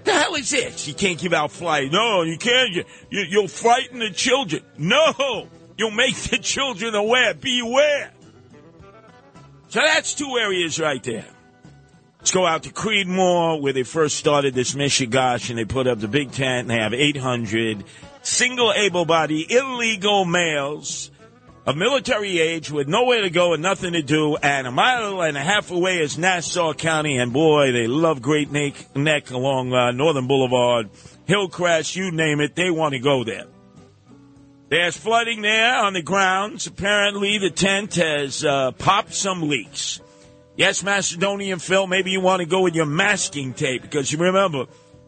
The 0.04 0.12
hell 0.12 0.34
is 0.34 0.50
this? 0.50 0.88
You 0.88 0.94
can't 0.94 1.18
give 1.18 1.32
out 1.32 1.52
flyers. 1.52 1.92
No, 1.92 2.22
you 2.22 2.37
can't. 2.37 2.72
You, 2.72 2.84
you, 3.11 3.25
you'll 3.28 3.49
frighten 3.49 4.00
the 4.00 4.11
children. 4.11 4.62
No, 4.76 5.49
you'll 5.76 5.90
make 5.92 6.16
the 6.16 6.38
children 6.38 6.94
aware. 6.94 7.34
Beware. 7.34 8.12
So 9.68 9.80
that's 9.80 10.14
two 10.14 10.37
areas 10.38 10.80
right 10.80 11.02
there. 11.02 11.25
Let's 12.18 12.30
go 12.30 12.46
out 12.46 12.64
to 12.64 12.70
Creedmoor, 12.70 13.61
where 13.61 13.72
they 13.72 13.82
first 13.82 14.16
started 14.16 14.54
this 14.54 14.75
Mishigosh, 14.75 15.50
and 15.50 15.58
they 15.58 15.64
put 15.64 15.87
up 15.87 15.99
the 15.99 16.08
big 16.08 16.30
tent, 16.30 16.68
and 16.68 16.70
they 16.70 16.78
have 16.78 16.94
800 16.94 17.84
single 18.22 18.72
able-bodied 18.72 19.50
illegal 19.50 20.25
males 20.25 21.11
of 21.64 21.76
military 21.76 22.40
age 22.40 22.71
with 22.71 22.88
nowhere 22.88 23.23
to 23.23 23.31
go 23.31 23.52
and 23.52 23.62
nothing 23.62 23.92
to 23.92 24.02
do, 24.02 24.37
and 24.37 24.66
a 24.66 24.73
mile 24.73 25.23
and 25.23 25.37
a 25.37 25.40
half 25.40 25.71
away 25.71 25.99
is 25.99 26.19
Nassau 26.19 26.75
County, 26.75 27.19
and 27.19 27.33
boy, 27.33 27.71
they 27.71 27.87
love 27.87 28.21
Great 28.21 28.50
Neck, 28.50 28.97
Neck 28.97 29.31
along 29.31 29.73
uh, 29.73 29.92
Northern 29.92 30.26
Boulevard, 30.26 30.90
Hillcrest, 31.26 31.95
you 31.95 32.11
name 32.11 32.40
it, 32.40 32.57
they 32.57 32.71
want 32.71 32.95
to 32.95 32.99
go 32.99 33.23
there. 33.23 33.45
There's 34.71 34.97
flooding 34.97 35.42
there 35.42 35.76
on 35.76 35.92
the 35.92 36.02
grounds. 36.02 36.66
Apparently, 36.66 37.37
the 37.37 37.50
tent 37.50 37.97
has 37.97 38.42
uh, 38.42 38.73
popped 38.73 39.12
some 39.12 39.49
leaks. 39.49 40.00
Yes, 40.57 40.83
Macedonian 40.83 41.59
Phil, 41.59 41.87
maybe 41.87 42.11
you 42.11 42.21
want 42.21 42.40
to 42.40 42.47
go 42.47 42.62
with 42.62 42.75
your 42.75 42.87
masking 42.87 43.52
tape 43.52 43.83
because 43.83 44.11
you 44.11 44.19
remember, 44.19 44.64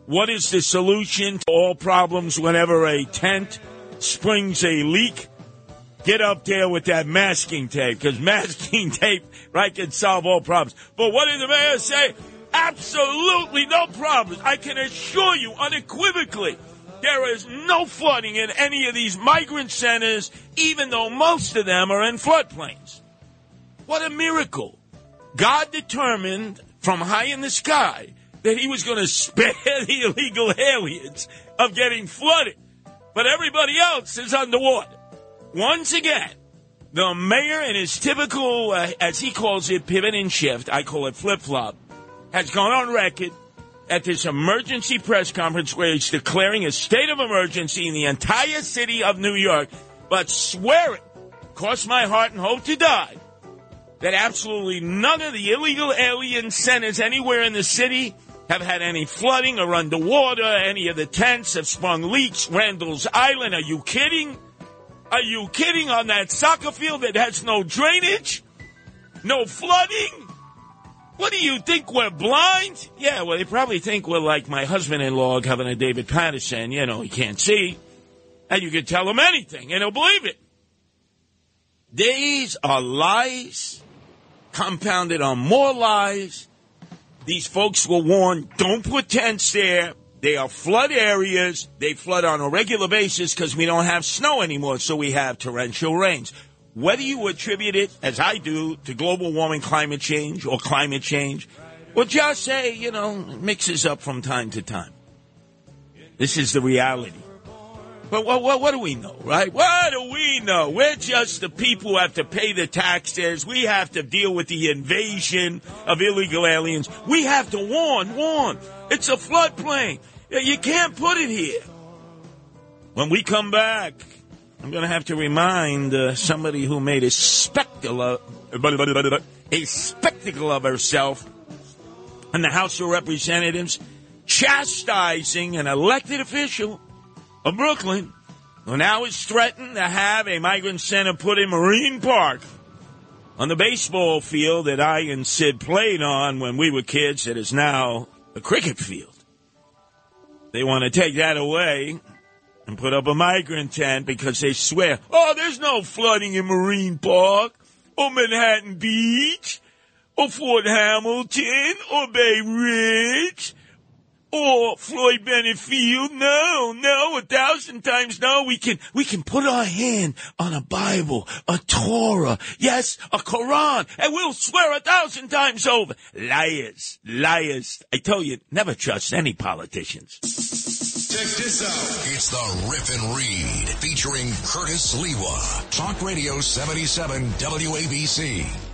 what 0.06 0.28
is 0.28 0.50
the 0.50 0.60
solution 0.60 1.38
to 1.38 1.44
all 1.48 1.74
problems 1.74 2.38
whenever 2.38 2.86
a 2.86 3.04
tent 3.04 3.58
springs 3.98 4.62
a 4.64 4.82
leak? 4.82 5.28
Get 6.04 6.20
up 6.20 6.44
there 6.44 6.68
with 6.68 6.84
that 6.84 7.06
masking 7.06 7.68
tape 7.68 7.98
because 7.98 8.20
masking 8.20 8.90
tape, 8.90 9.24
right, 9.52 9.74
can 9.74 9.90
solve 9.90 10.26
all 10.26 10.40
problems. 10.40 10.74
But 10.96 11.12
what 11.12 11.26
did 11.26 11.40
the 11.40 11.48
mayor 11.48 11.78
say? 11.78 12.14
Absolutely 12.52 13.66
no 13.66 13.86
problems. 13.88 14.40
I 14.44 14.56
can 14.56 14.78
assure 14.78 15.34
you 15.34 15.52
unequivocally 15.58 16.56
there 17.04 17.34
is 17.34 17.46
no 17.46 17.84
flooding 17.84 18.36
in 18.36 18.50
any 18.52 18.86
of 18.88 18.94
these 18.94 19.18
migrant 19.18 19.70
centers, 19.70 20.30
even 20.56 20.88
though 20.88 21.10
most 21.10 21.54
of 21.54 21.66
them 21.66 21.90
are 21.90 22.02
in 22.08 22.16
floodplains. 22.16 23.02
What 23.84 24.02
a 24.02 24.08
miracle. 24.08 24.78
God 25.36 25.70
determined 25.70 26.60
from 26.80 27.00
high 27.00 27.26
in 27.26 27.42
the 27.42 27.50
sky 27.50 28.14
that 28.42 28.56
he 28.56 28.68
was 28.68 28.84
going 28.84 28.98
to 29.00 29.06
spare 29.06 29.52
the 29.64 30.02
illegal 30.02 30.54
aliens 30.56 31.28
of 31.58 31.74
getting 31.74 32.06
flooded. 32.06 32.56
But 33.14 33.26
everybody 33.26 33.78
else 33.78 34.16
is 34.16 34.32
underwater. 34.32 34.96
Once 35.54 35.92
again, 35.92 36.30
the 36.92 37.14
mayor 37.14 37.60
in 37.60 37.76
his 37.76 38.00
typical, 38.00 38.72
uh, 38.72 38.90
as 39.00 39.20
he 39.20 39.30
calls 39.30 39.70
it, 39.70 39.86
pivot 39.86 40.12
and 40.12 40.32
shift, 40.32 40.68
I 40.72 40.82
call 40.82 41.06
it 41.06 41.14
flip 41.14 41.40
flop, 41.40 41.76
has 42.32 42.50
gone 42.50 42.72
on 42.72 42.92
record 42.92 43.30
at 43.88 44.02
this 44.02 44.24
emergency 44.24 44.98
press 44.98 45.30
conference 45.30 45.76
where 45.76 45.92
he's 45.92 46.10
declaring 46.10 46.66
a 46.66 46.72
state 46.72 47.08
of 47.08 47.20
emergency 47.20 47.86
in 47.86 47.94
the 47.94 48.06
entire 48.06 48.62
city 48.62 49.04
of 49.04 49.16
New 49.18 49.34
York, 49.34 49.68
but 50.10 50.28
swearing, 50.28 51.00
cross 51.54 51.86
my 51.86 52.06
heart 52.06 52.32
and 52.32 52.40
hope 52.40 52.64
to 52.64 52.74
die, 52.74 53.14
that 54.00 54.12
absolutely 54.12 54.80
none 54.80 55.22
of 55.22 55.32
the 55.32 55.52
illegal 55.52 55.92
alien 55.92 56.50
centers 56.50 56.98
anywhere 56.98 57.42
in 57.42 57.52
the 57.52 57.62
city 57.62 58.12
have 58.50 58.60
had 58.60 58.82
any 58.82 59.04
flooding 59.04 59.60
or 59.60 59.72
underwater. 59.74 60.42
Any 60.42 60.88
of 60.88 60.96
the 60.96 61.06
tents 61.06 61.54
have 61.54 61.66
sprung 61.66 62.02
leaks. 62.02 62.50
Randall's 62.50 63.06
Island, 63.12 63.54
are 63.54 63.60
you 63.60 63.80
kidding? 63.82 64.36
Are 65.10 65.22
you 65.22 65.48
kidding 65.52 65.90
on 65.90 66.08
that 66.08 66.30
soccer 66.30 66.72
field 66.72 67.02
that 67.02 67.16
has 67.16 67.44
no 67.44 67.62
drainage? 67.62 68.42
No 69.22 69.46
flooding? 69.46 70.28
What 71.16 71.32
do 71.32 71.38
you 71.38 71.60
think 71.60 71.92
we're 71.92 72.10
blind? 72.10 72.88
Yeah, 72.98 73.22
well, 73.22 73.38
they 73.38 73.44
probably 73.44 73.78
think 73.78 74.08
we're 74.08 74.18
like 74.18 74.48
my 74.48 74.64
husband-in-law 74.64 75.40
Governor 75.40 75.76
David 75.76 76.08
Paterson. 76.08 76.72
You 76.72 76.86
know, 76.86 77.02
he 77.02 77.08
can't 77.08 77.38
see. 77.38 77.78
And 78.50 78.62
you 78.62 78.70
can 78.70 78.84
tell 78.84 79.08
him 79.08 79.18
anything 79.18 79.72
and 79.72 79.80
he'll 79.80 79.90
believe 79.90 80.26
it. 80.26 80.38
These 81.92 82.56
are 82.64 82.80
lies 82.80 83.80
compounded 84.52 85.22
on 85.22 85.38
more 85.38 85.72
lies. 85.72 86.48
These 87.24 87.46
folks 87.46 87.88
were 87.88 88.02
warned, 88.02 88.48
don't 88.56 88.88
put 88.88 89.08
tents 89.08 89.52
there. 89.52 89.94
They 90.24 90.38
are 90.38 90.48
flood 90.48 90.90
areas. 90.90 91.68
They 91.80 91.92
flood 91.92 92.24
on 92.24 92.40
a 92.40 92.48
regular 92.48 92.88
basis 92.88 93.34
because 93.34 93.54
we 93.54 93.66
don't 93.66 93.84
have 93.84 94.06
snow 94.06 94.40
anymore, 94.40 94.78
so 94.78 94.96
we 94.96 95.12
have 95.12 95.36
torrential 95.36 95.94
rains. 95.94 96.32
Whether 96.72 97.02
you 97.02 97.26
attribute 97.26 97.76
it, 97.76 97.90
as 98.02 98.18
I 98.18 98.38
do, 98.38 98.76
to 98.86 98.94
global 98.94 99.34
warming, 99.34 99.60
climate 99.60 100.00
change, 100.00 100.46
or 100.46 100.56
climate 100.56 101.02
change, 101.02 101.46
or 101.94 102.06
just 102.06 102.42
say, 102.42 102.72
you 102.72 102.90
know, 102.90 103.14
mixes 103.14 103.84
up 103.84 104.00
from 104.00 104.22
time 104.22 104.48
to 104.52 104.62
time. 104.62 104.94
This 106.16 106.38
is 106.38 106.54
the 106.54 106.62
reality. 106.62 107.12
But 108.10 108.24
what, 108.24 108.42
what, 108.42 108.62
what 108.62 108.70
do 108.70 108.78
we 108.78 108.94
know, 108.94 109.16
right? 109.24 109.52
What 109.52 109.90
do 109.90 110.10
we 110.10 110.40
know? 110.40 110.70
We're 110.70 110.96
just 110.96 111.42
the 111.42 111.50
people 111.50 111.90
who 111.90 111.98
have 111.98 112.14
to 112.14 112.24
pay 112.24 112.54
the 112.54 112.66
taxes. 112.66 113.46
We 113.46 113.64
have 113.64 113.90
to 113.90 114.02
deal 114.02 114.34
with 114.34 114.48
the 114.48 114.70
invasion 114.70 115.60
of 115.86 116.00
illegal 116.00 116.46
aliens. 116.46 116.88
We 117.06 117.24
have 117.24 117.50
to 117.50 117.58
warn, 117.58 118.16
warn. 118.16 118.58
It's 118.90 119.10
a 119.10 119.16
floodplain. 119.16 119.98
You 120.42 120.58
can't 120.58 120.96
put 120.96 121.16
it 121.16 121.28
here. 121.28 121.60
When 122.94 123.08
we 123.08 123.22
come 123.22 123.50
back, 123.50 123.94
I'm 124.62 124.70
going 124.70 124.82
to 124.82 124.88
have 124.88 125.04
to 125.06 125.16
remind 125.16 125.94
uh, 125.94 126.14
somebody 126.14 126.64
who 126.64 126.80
made 126.80 127.04
a 127.04 127.10
spectacle 127.10 128.00
of, 128.00 128.20
a 129.52 129.64
spectacle 129.64 130.50
of 130.50 130.62
herself 130.62 131.28
in 132.32 132.42
the 132.42 132.50
House 132.50 132.80
of 132.80 132.88
Representatives, 132.88 133.78
chastising 134.26 135.56
an 135.56 135.66
elected 135.66 136.20
official 136.20 136.80
of 137.44 137.56
Brooklyn 137.56 138.12
who 138.64 138.76
now 138.76 139.04
is 139.04 139.22
threatened 139.24 139.74
to 139.74 139.82
have 139.82 140.26
a 140.26 140.38
migrant 140.38 140.80
center 140.80 141.14
put 141.14 141.38
in 141.38 141.50
Marine 141.50 142.00
Park 142.00 142.40
on 143.38 143.48
the 143.48 143.56
baseball 143.56 144.20
field 144.20 144.66
that 144.66 144.80
I 144.80 145.00
and 145.00 145.26
Sid 145.26 145.60
played 145.60 146.02
on 146.02 146.40
when 146.40 146.56
we 146.56 146.70
were 146.70 146.82
kids 146.82 147.24
that 147.24 147.36
is 147.36 147.52
now 147.52 148.08
a 148.34 148.40
cricket 148.40 148.78
field. 148.78 149.13
They 150.54 150.62
want 150.62 150.84
to 150.84 150.90
take 150.90 151.16
that 151.16 151.36
away 151.36 151.98
and 152.68 152.78
put 152.78 152.94
up 152.94 153.08
a 153.08 153.14
migrant 153.14 153.72
tent 153.72 154.06
because 154.06 154.38
they 154.38 154.52
swear, 154.52 155.00
oh, 155.10 155.34
there's 155.34 155.58
no 155.58 155.82
flooding 155.82 156.34
in 156.34 156.46
Marine 156.46 156.96
Park 156.96 157.54
or 157.98 158.08
Manhattan 158.12 158.76
Beach 158.76 159.60
or 160.16 160.30
Fort 160.30 160.64
Hamilton 160.64 161.74
or 161.92 162.06
Bay 162.06 162.40
Ridge 162.46 163.52
or 164.34 164.76
Floyd 164.76 165.24
Bennett 165.24 165.58
Field. 165.58 166.12
No, 166.12 166.74
no, 166.76 167.18
a 167.18 167.22
thousand 167.22 167.82
times 167.82 168.20
no. 168.20 168.44
We 168.46 168.58
can, 168.58 168.78
we 168.92 169.04
can 169.04 169.22
put 169.22 169.44
our 169.44 169.64
hand 169.64 170.14
on 170.38 170.52
a 170.52 170.60
Bible, 170.60 171.28
a 171.46 171.58
Torah, 171.58 172.38
yes, 172.58 172.98
a 173.12 173.18
Quran, 173.18 173.86
and 173.98 174.12
we'll 174.12 174.32
swear 174.32 174.76
a 174.76 174.80
thousand 174.80 175.28
times 175.28 175.66
over. 175.66 175.94
Liars, 176.14 176.98
liars. 177.04 177.82
I 177.92 177.98
tell 177.98 178.22
you, 178.22 178.38
never 178.50 178.74
trust 178.74 179.12
any 179.12 179.32
politicians. 179.32 180.18
Check 180.20 181.28
this 181.44 181.62
out. 181.62 182.12
It's 182.12 182.30
the 182.30 182.68
Rip 182.70 182.88
and 182.98 183.16
Read 183.16 183.68
featuring 183.78 184.26
Curtis 184.44 184.94
Sliwa. 184.94 185.70
Talk 185.70 186.02
Radio 186.02 186.40
77 186.40 187.22
WABC. 187.38 188.73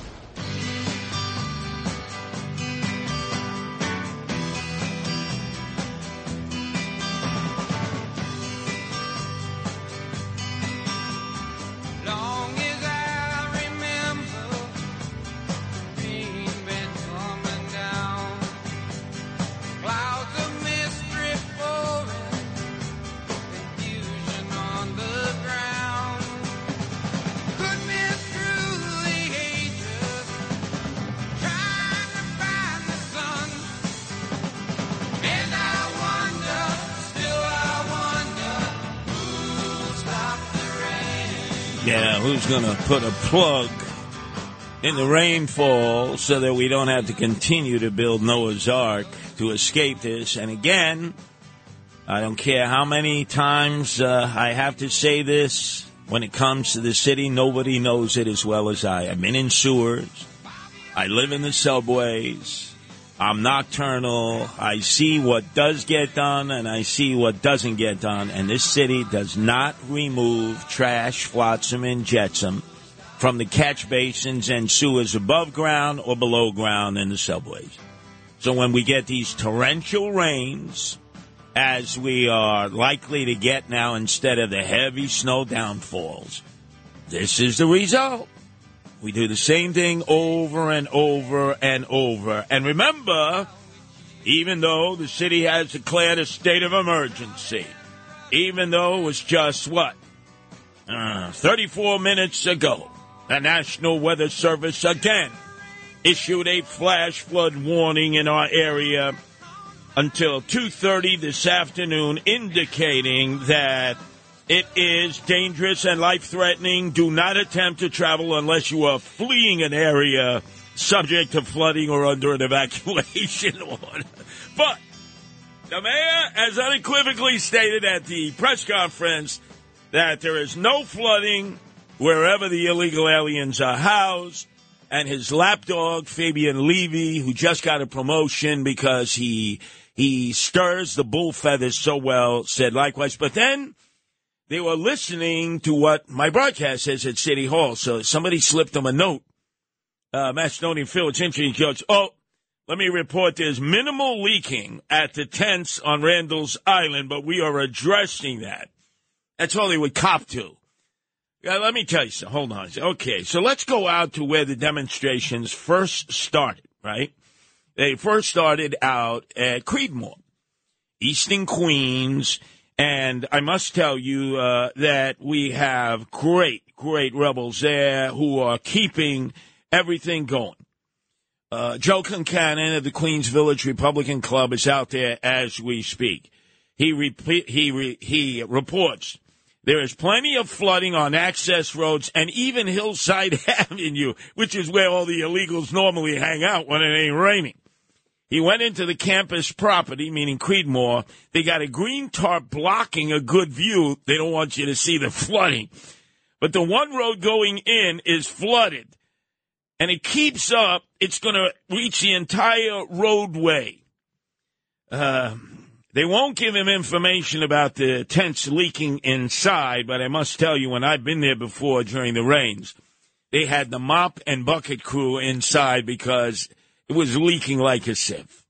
Going 42.51 42.75
to 42.75 42.83
put 42.83 43.01
a 43.01 43.11
plug 43.11 43.69
in 44.83 44.95
the 44.95 45.05
rainfall 45.05 46.17
so 46.17 46.41
that 46.41 46.53
we 46.53 46.67
don't 46.67 46.89
have 46.89 47.07
to 47.07 47.13
continue 47.13 47.79
to 47.79 47.89
build 47.89 48.21
Noah's 48.21 48.67
Ark 48.67 49.07
to 49.37 49.51
escape 49.51 50.01
this? 50.01 50.35
And 50.35 50.51
again, 50.51 51.13
I 52.09 52.19
don't 52.19 52.35
care 52.35 52.67
how 52.67 52.83
many 52.83 53.23
times 53.23 54.01
uh, 54.01 54.29
I 54.35 54.51
have 54.51 54.75
to 54.77 54.89
say 54.89 55.21
this. 55.21 55.89
When 56.09 56.23
it 56.23 56.33
comes 56.33 56.73
to 56.73 56.81
the 56.81 56.93
city, 56.93 57.29
nobody 57.29 57.79
knows 57.79 58.17
it 58.17 58.27
as 58.27 58.45
well 58.45 58.67
as 58.67 58.83
I. 58.83 59.09
I've 59.09 59.21
been 59.21 59.35
in 59.35 59.49
sewers. 59.49 60.27
I 60.93 61.07
live 61.07 61.31
in 61.31 61.43
the 61.43 61.53
subways. 61.53 62.70
I'm 63.21 63.43
nocturnal. 63.43 64.49
I 64.57 64.79
see 64.79 65.19
what 65.19 65.53
does 65.53 65.85
get 65.85 66.15
done 66.15 66.49
and 66.49 66.67
I 66.67 66.81
see 66.81 67.13
what 67.13 67.43
doesn't 67.43 67.75
get 67.75 67.99
done. 67.99 68.31
And 68.31 68.49
this 68.49 68.63
city 68.63 69.03
does 69.03 69.37
not 69.37 69.75
remove 69.89 70.67
trash, 70.67 71.25
flotsam, 71.25 71.83
and 71.83 72.03
jetsam 72.03 72.63
from 73.19 73.37
the 73.37 73.45
catch 73.45 73.87
basins 73.87 74.49
and 74.49 74.71
sewers 74.71 75.13
above 75.13 75.53
ground 75.53 76.01
or 76.03 76.15
below 76.15 76.51
ground 76.51 76.97
in 76.97 77.09
the 77.09 77.17
subways. 77.17 77.77
So 78.39 78.53
when 78.53 78.71
we 78.71 78.83
get 78.83 79.05
these 79.05 79.35
torrential 79.35 80.11
rains, 80.11 80.97
as 81.55 81.99
we 81.99 82.27
are 82.27 82.69
likely 82.69 83.25
to 83.25 83.35
get 83.35 83.69
now 83.69 83.93
instead 83.93 84.39
of 84.39 84.49
the 84.49 84.63
heavy 84.63 85.07
snow 85.07 85.45
downfalls, 85.45 86.41
this 87.09 87.39
is 87.39 87.59
the 87.59 87.67
result. 87.67 88.27
We 89.01 89.11
do 89.11 89.27
the 89.27 89.35
same 89.35 89.73
thing 89.73 90.03
over 90.07 90.71
and 90.71 90.87
over 90.89 91.57
and 91.59 91.85
over. 91.89 92.45
And 92.51 92.63
remember, 92.63 93.47
even 94.25 94.61
though 94.61 94.95
the 94.95 95.07
city 95.07 95.43
has 95.43 95.71
declared 95.71 96.19
a 96.19 96.25
state 96.25 96.61
of 96.61 96.71
emergency, 96.71 97.65
even 98.31 98.69
though 98.69 98.99
it 98.99 99.03
was 99.03 99.19
just 99.19 99.67
what? 99.67 99.95
Uh, 100.87 101.31
34 101.31 101.99
minutes 101.99 102.45
ago, 102.45 102.91
the 103.27 103.39
National 103.39 103.99
Weather 103.99 104.29
Service 104.29 104.83
again 104.83 105.31
issued 106.03 106.47
a 106.47 106.61
flash 106.61 107.21
flood 107.21 107.55
warning 107.55 108.13
in 108.13 108.27
our 108.27 108.47
area 108.51 109.15
until 109.95 110.41
2:30 110.41 111.17
this 111.17 111.47
afternoon 111.47 112.19
indicating 112.25 113.39
that 113.45 113.97
it 114.51 114.65
is 114.75 115.17
dangerous 115.19 115.85
and 115.85 116.01
life-threatening. 116.01 116.91
Do 116.91 117.09
not 117.09 117.37
attempt 117.37 117.79
to 117.79 117.89
travel 117.89 118.37
unless 118.37 118.69
you 118.69 118.83
are 118.83 118.99
fleeing 118.99 119.63
an 119.63 119.73
area 119.73 120.43
subject 120.75 121.31
to 121.31 121.41
flooding 121.41 121.89
or 121.89 122.05
under 122.05 122.33
an 122.33 122.41
evacuation 122.41 123.61
order. 123.61 124.03
But 124.57 124.77
the 125.69 125.81
mayor 125.81 126.31
has 126.33 126.59
unequivocally 126.59 127.39
stated 127.39 127.85
at 127.85 128.03
the 128.03 128.31
press 128.31 128.65
conference 128.65 129.39
that 129.91 130.19
there 130.19 130.35
is 130.35 130.57
no 130.57 130.83
flooding 130.83 131.57
wherever 131.97 132.49
the 132.49 132.65
illegal 132.65 133.07
aliens 133.07 133.61
are 133.61 133.77
housed. 133.77 134.47
And 134.89 135.07
his 135.07 135.31
lapdog, 135.31 136.07
Fabien 136.07 136.67
Levy, 136.67 137.19
who 137.19 137.33
just 137.33 137.63
got 137.63 137.81
a 137.81 137.87
promotion 137.87 138.65
because 138.65 139.15
he 139.15 139.61
he 139.93 140.33
stirs 140.33 140.95
the 140.95 141.05
bull 141.05 141.31
feathers 141.31 141.77
so 141.77 141.95
well, 141.95 142.43
said 142.43 142.73
likewise. 142.73 143.15
But 143.15 143.33
then 143.33 143.75
they 144.51 144.59
were 144.59 144.75
listening 144.75 145.61
to 145.61 145.73
what 145.73 146.09
my 146.09 146.29
broadcast 146.29 146.83
says 146.83 147.05
at 147.05 147.17
City 147.17 147.45
Hall. 147.45 147.77
So 147.77 148.01
somebody 148.01 148.41
slipped 148.41 148.73
them 148.73 148.85
a 148.85 148.91
note. 148.91 149.23
Uh, 150.11 150.33
Macedonian. 150.33 150.85
He 150.85 151.53
goes, 151.53 151.83
oh, 151.87 152.09
let 152.67 152.77
me 152.77 152.89
report 152.89 153.37
there's 153.37 153.61
minimal 153.61 154.21
leaking 154.21 154.81
at 154.89 155.13
the 155.13 155.25
tents 155.25 155.79
on 155.79 156.01
Randall's 156.01 156.57
Island, 156.67 157.07
but 157.07 157.23
we 157.23 157.39
are 157.39 157.59
addressing 157.59 158.41
that. 158.41 158.67
That's 159.39 159.55
all 159.55 159.69
they 159.69 159.77
would 159.77 159.95
cop 159.95 160.25
to. 160.27 160.57
Yeah, 161.41 161.55
let 161.55 161.73
me 161.73 161.85
tell 161.85 162.03
you 162.03 162.11
something. 162.11 162.33
Hold 162.33 162.51
on. 162.51 162.69
Okay, 162.77 163.23
so 163.23 163.39
let's 163.39 163.63
go 163.63 163.87
out 163.87 164.11
to 164.13 164.25
where 164.25 164.43
the 164.43 164.57
demonstrations 164.57 165.53
first 165.53 166.11
started, 166.11 166.67
right? 166.83 167.13
They 167.77 167.95
first 167.95 168.27
started 168.27 168.75
out 168.81 169.31
at 169.37 169.63
Creedmoor, 169.63 170.15
Eastern 170.99 171.45
Queens, 171.45 172.41
and 172.81 173.27
I 173.31 173.41
must 173.41 173.75
tell 173.75 173.95
you 173.95 174.37
uh, 174.37 174.69
that 174.75 175.17
we 175.21 175.51
have 175.51 176.09
great, 176.09 176.63
great 176.75 177.13
rebels 177.13 177.59
there 177.59 178.09
who 178.09 178.39
are 178.39 178.57
keeping 178.57 179.33
everything 179.71 180.25
going. 180.25 180.55
Uh, 181.51 181.77
Joe 181.77 182.01
Concannon 182.01 182.77
of 182.77 182.83
the 182.83 182.89
Queens 182.89 183.27
Village 183.27 183.65
Republican 183.65 184.21
Club 184.21 184.51
is 184.51 184.67
out 184.67 184.89
there 184.89 185.19
as 185.21 185.59
we 185.59 185.83
speak. 185.83 186.31
He 186.75 186.87
he 187.47 187.69
re- 187.69 187.99
he 188.01 188.41
reports 188.41 189.19
there 189.63 189.83
is 189.83 189.93
plenty 189.93 190.35
of 190.35 190.49
flooding 190.49 190.95
on 190.95 191.13
access 191.13 191.75
roads 191.75 192.09
and 192.15 192.31
even 192.31 192.65
Hillside 192.65 193.39
Avenue, 193.47 194.15
which 194.33 194.55
is 194.55 194.71
where 194.71 194.89
all 194.89 195.05
the 195.05 195.21
illegals 195.21 195.71
normally 195.71 196.17
hang 196.17 196.43
out 196.43 196.67
when 196.67 196.81
it 196.81 196.97
ain't 196.97 197.15
raining. 197.15 197.59
He 198.31 198.39
went 198.39 198.61
into 198.61 198.85
the 198.85 198.95
campus 198.95 199.51
property, 199.51 200.09
meaning 200.09 200.39
Creedmoor. 200.39 201.05
They 201.33 201.43
got 201.43 201.61
a 201.61 201.67
green 201.67 202.09
tarp 202.09 202.49
blocking 202.49 203.11
a 203.11 203.19
good 203.19 203.51
view. 203.51 203.99
They 204.07 204.15
don't 204.15 204.31
want 204.31 204.57
you 204.57 204.65
to 204.67 204.75
see 204.75 204.97
the 204.97 205.11
flooding. 205.11 205.69
But 206.39 206.53
the 206.53 206.63
one 206.63 206.95
road 206.95 207.21
going 207.21 207.59
in 207.59 208.01
is 208.05 208.25
flooded. 208.27 208.87
And 209.79 209.91
it 209.91 210.01
keeps 210.01 210.51
up. 210.51 210.83
It's 210.99 211.19
going 211.19 211.35
to 211.35 211.53
reach 211.69 211.99
the 211.99 212.13
entire 212.13 212.85
roadway. 212.89 213.83
Uh, 214.89 215.35
They 215.93 216.05
won't 216.05 216.37
give 216.37 216.55
him 216.55 216.69
information 216.69 217.43
about 217.43 217.75
the 217.75 218.05
tents 218.05 218.47
leaking 218.47 218.99
inside, 219.03 219.87
but 219.87 220.01
I 220.01 220.07
must 220.07 220.39
tell 220.39 220.57
you, 220.57 220.69
when 220.69 220.85
I've 220.85 221.03
been 221.03 221.19
there 221.19 221.35
before 221.35 221.83
during 221.83 222.13
the 222.13 222.23
rains, 222.23 222.75
they 223.31 223.45
had 223.45 223.71
the 223.71 223.79
mop 223.79 224.21
and 224.25 224.45
bucket 224.45 224.83
crew 224.83 225.17
inside 225.17 225.85
because 225.85 226.47
it 226.91 226.95
was 226.95 227.15
leaking 227.15 227.57
like 227.57 227.87
a 227.87 227.95
sieve. 227.95 228.43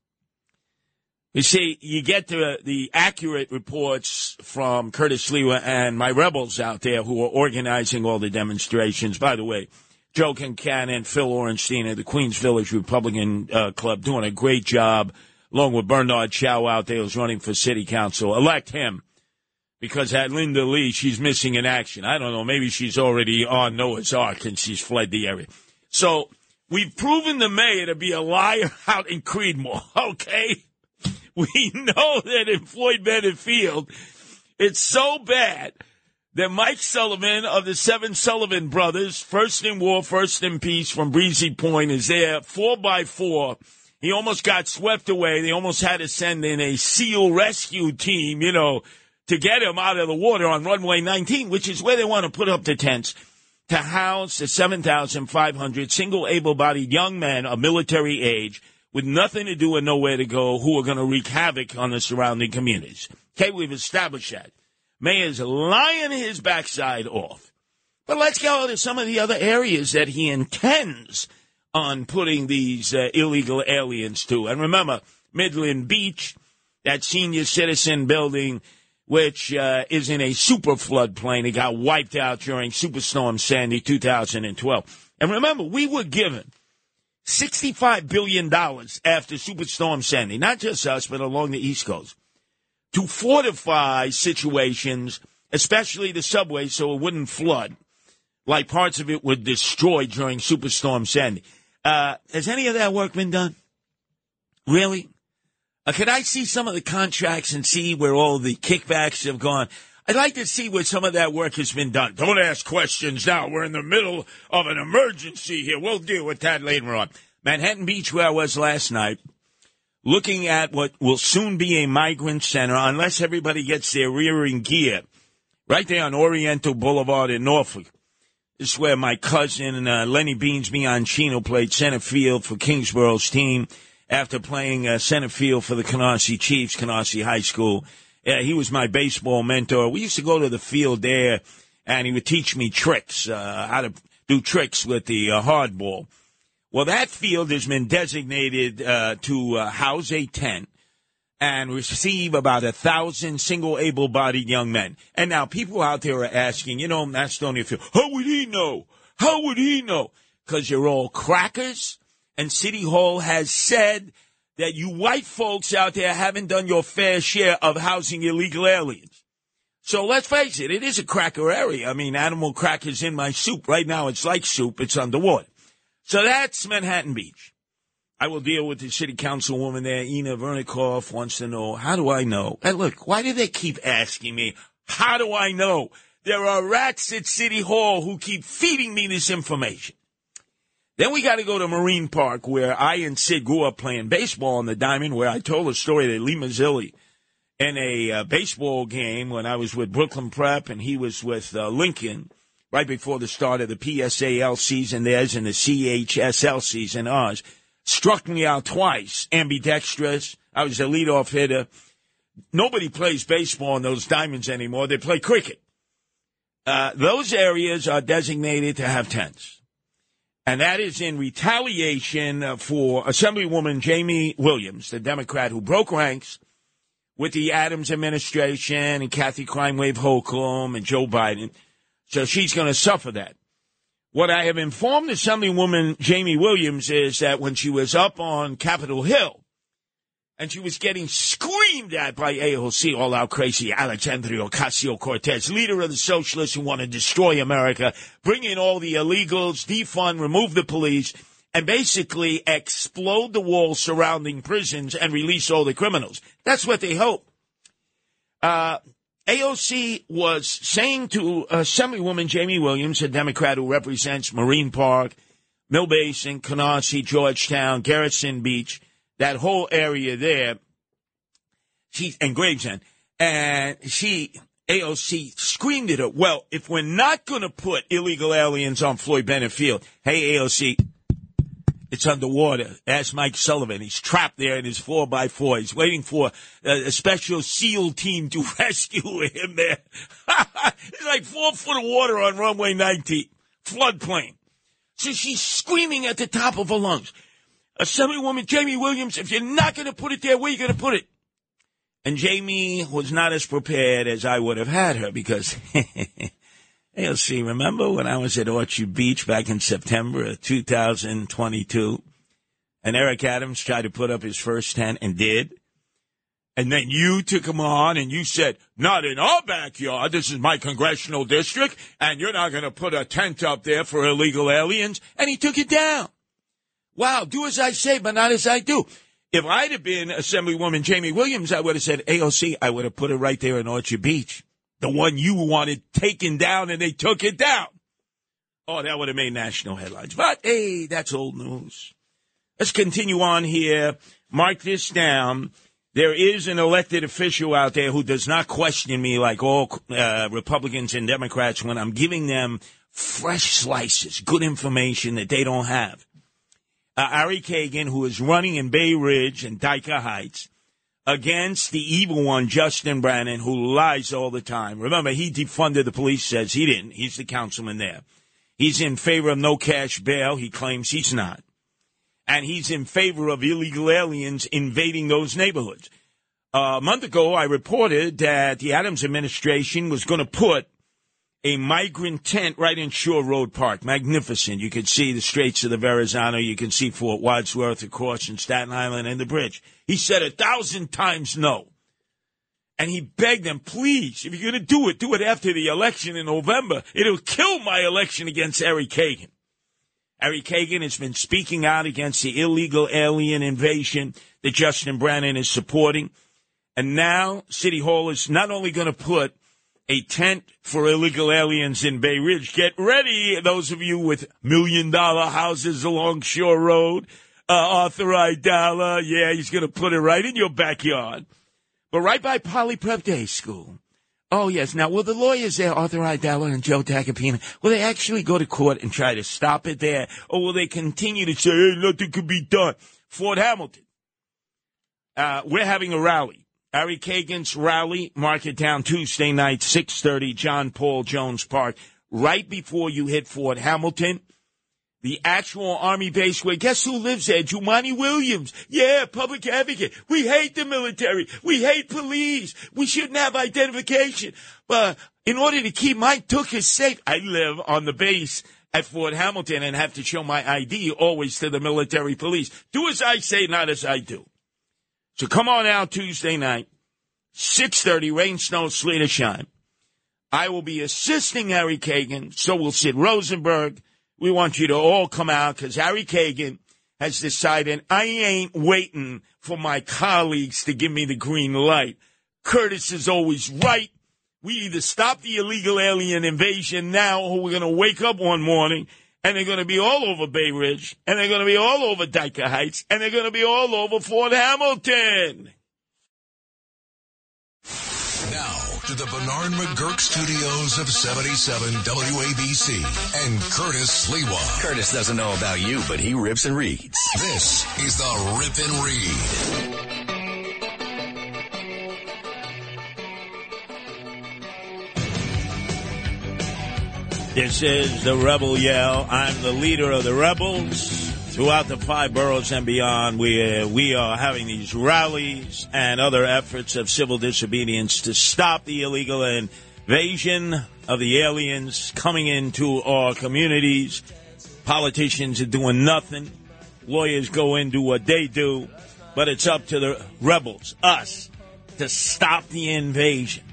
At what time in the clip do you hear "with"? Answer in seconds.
15.72-15.86, 58.92-59.06, 116.24-116.40, 144.86-145.06, 178.68-178.78, 199.74-199.92, 201.24-201.54, 227.16-227.32, 413.98-414.26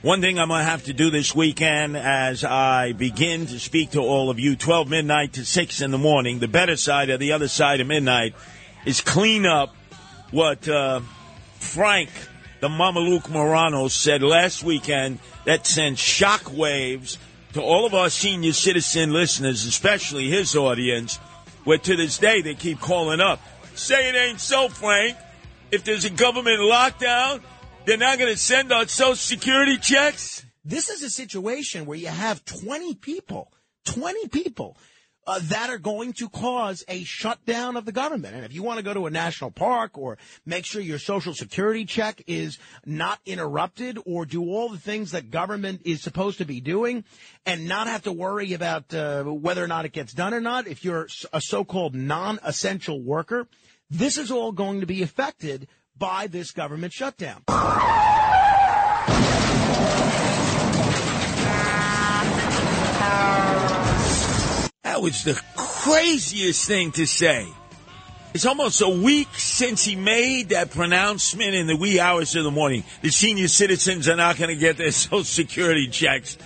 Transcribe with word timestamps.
One 0.00 0.20
thing 0.20 0.38
I'm 0.38 0.46
going 0.46 0.60
to 0.60 0.64
have 0.64 0.84
to 0.84 0.92
do 0.92 1.10
this 1.10 1.34
weekend 1.34 1.96
as 1.96 2.44
I 2.44 2.92
begin 2.92 3.46
to 3.46 3.58
speak 3.58 3.90
to 3.90 4.00
all 4.00 4.30
of 4.30 4.38
you, 4.38 4.54
12 4.54 4.88
midnight 4.88 5.32
to 5.32 5.44
6 5.44 5.80
in 5.80 5.90
the 5.90 5.98
morning, 5.98 6.38
the 6.38 6.46
better 6.46 6.76
side 6.76 7.10
of 7.10 7.18
the 7.18 7.32
other 7.32 7.48
side 7.48 7.80
of 7.80 7.88
midnight, 7.88 8.36
is 8.86 9.00
clean 9.00 9.44
up 9.44 9.74
what 10.30 10.68
uh, 10.68 11.00
Frank, 11.58 12.10
the 12.60 12.68
Mamaluke 12.68 13.28
Morano, 13.28 13.88
said 13.88 14.22
last 14.22 14.62
weekend 14.62 15.18
that 15.46 15.66
sent 15.66 15.98
shock 15.98 16.56
waves 16.56 17.18
to 17.54 17.60
all 17.60 17.84
of 17.84 17.92
our 17.92 18.08
senior 18.08 18.52
citizen 18.52 19.12
listeners, 19.12 19.64
especially 19.64 20.28
his 20.28 20.54
audience, 20.54 21.16
where 21.64 21.76
to 21.76 21.96
this 21.96 22.18
day 22.18 22.40
they 22.40 22.54
keep 22.54 22.78
calling 22.78 23.20
up. 23.20 23.40
Say 23.74 24.10
it 24.10 24.14
ain't 24.14 24.38
so, 24.38 24.68
Frank. 24.68 25.16
If 25.72 25.82
there's 25.82 26.04
a 26.04 26.10
government 26.10 26.60
lockdown, 26.60 27.40
they're 27.88 27.96
not 27.96 28.18
going 28.18 28.30
to 28.30 28.36
send 28.36 28.70
out 28.70 28.90
Social 28.90 29.16
Security 29.16 29.78
checks? 29.78 30.44
This 30.62 30.90
is 30.90 31.02
a 31.02 31.08
situation 31.08 31.86
where 31.86 31.96
you 31.96 32.08
have 32.08 32.44
20 32.44 32.96
people, 32.96 33.50
20 33.86 34.28
people 34.28 34.76
uh, 35.26 35.38
that 35.44 35.70
are 35.70 35.78
going 35.78 36.12
to 36.12 36.28
cause 36.28 36.84
a 36.86 37.02
shutdown 37.04 37.78
of 37.78 37.86
the 37.86 37.92
government. 37.92 38.34
And 38.34 38.44
if 38.44 38.52
you 38.52 38.62
want 38.62 38.76
to 38.76 38.82
go 38.82 38.92
to 38.92 39.06
a 39.06 39.10
national 39.10 39.52
park 39.52 39.96
or 39.96 40.18
make 40.44 40.66
sure 40.66 40.82
your 40.82 40.98
social 40.98 41.32
security 41.32 41.86
check 41.86 42.22
is 42.26 42.58
not 42.84 43.20
interrupted 43.24 43.98
or 44.04 44.26
do 44.26 44.42
all 44.42 44.68
the 44.68 44.76
things 44.76 45.12
that 45.12 45.30
government 45.30 45.80
is 45.86 46.02
supposed 46.02 46.36
to 46.38 46.44
be 46.44 46.60
doing 46.60 47.04
and 47.46 47.68
not 47.68 47.86
have 47.86 48.02
to 48.02 48.12
worry 48.12 48.52
about 48.52 48.92
uh, 48.92 49.24
whether 49.24 49.64
or 49.64 49.68
not 49.68 49.86
it 49.86 49.92
gets 49.92 50.12
done 50.12 50.34
or 50.34 50.42
not, 50.42 50.66
if 50.66 50.84
you're 50.84 51.08
a 51.32 51.40
so-called 51.40 51.94
non-essential 51.94 53.02
worker, 53.02 53.48
this 53.88 54.18
is 54.18 54.30
all 54.30 54.52
going 54.52 54.80
to 54.80 54.86
be 54.86 55.02
affected 55.02 55.68
by 55.98 56.26
this 56.26 56.52
government 56.52 56.92
shutdown. 56.92 57.42
That 64.82 65.02
was 65.02 65.24
the 65.24 65.40
craziest 65.56 66.66
thing 66.66 66.92
to 66.92 67.06
say. 67.06 67.46
It's 68.34 68.44
almost 68.44 68.82
a 68.82 68.88
week 68.88 69.28
since 69.36 69.84
he 69.84 69.96
made 69.96 70.50
that 70.50 70.70
pronouncement 70.70 71.54
in 71.54 71.66
the 71.66 71.76
wee 71.76 71.98
hours 71.98 72.36
of 72.36 72.44
the 72.44 72.50
morning. 72.50 72.84
The 73.02 73.10
senior 73.10 73.48
citizens 73.48 74.08
are 74.08 74.16
not 74.16 74.36
going 74.36 74.50
to 74.50 74.56
get 74.56 74.76
their 74.76 74.90
Social 74.92 75.24
Security 75.24 75.88
checks. 75.88 76.36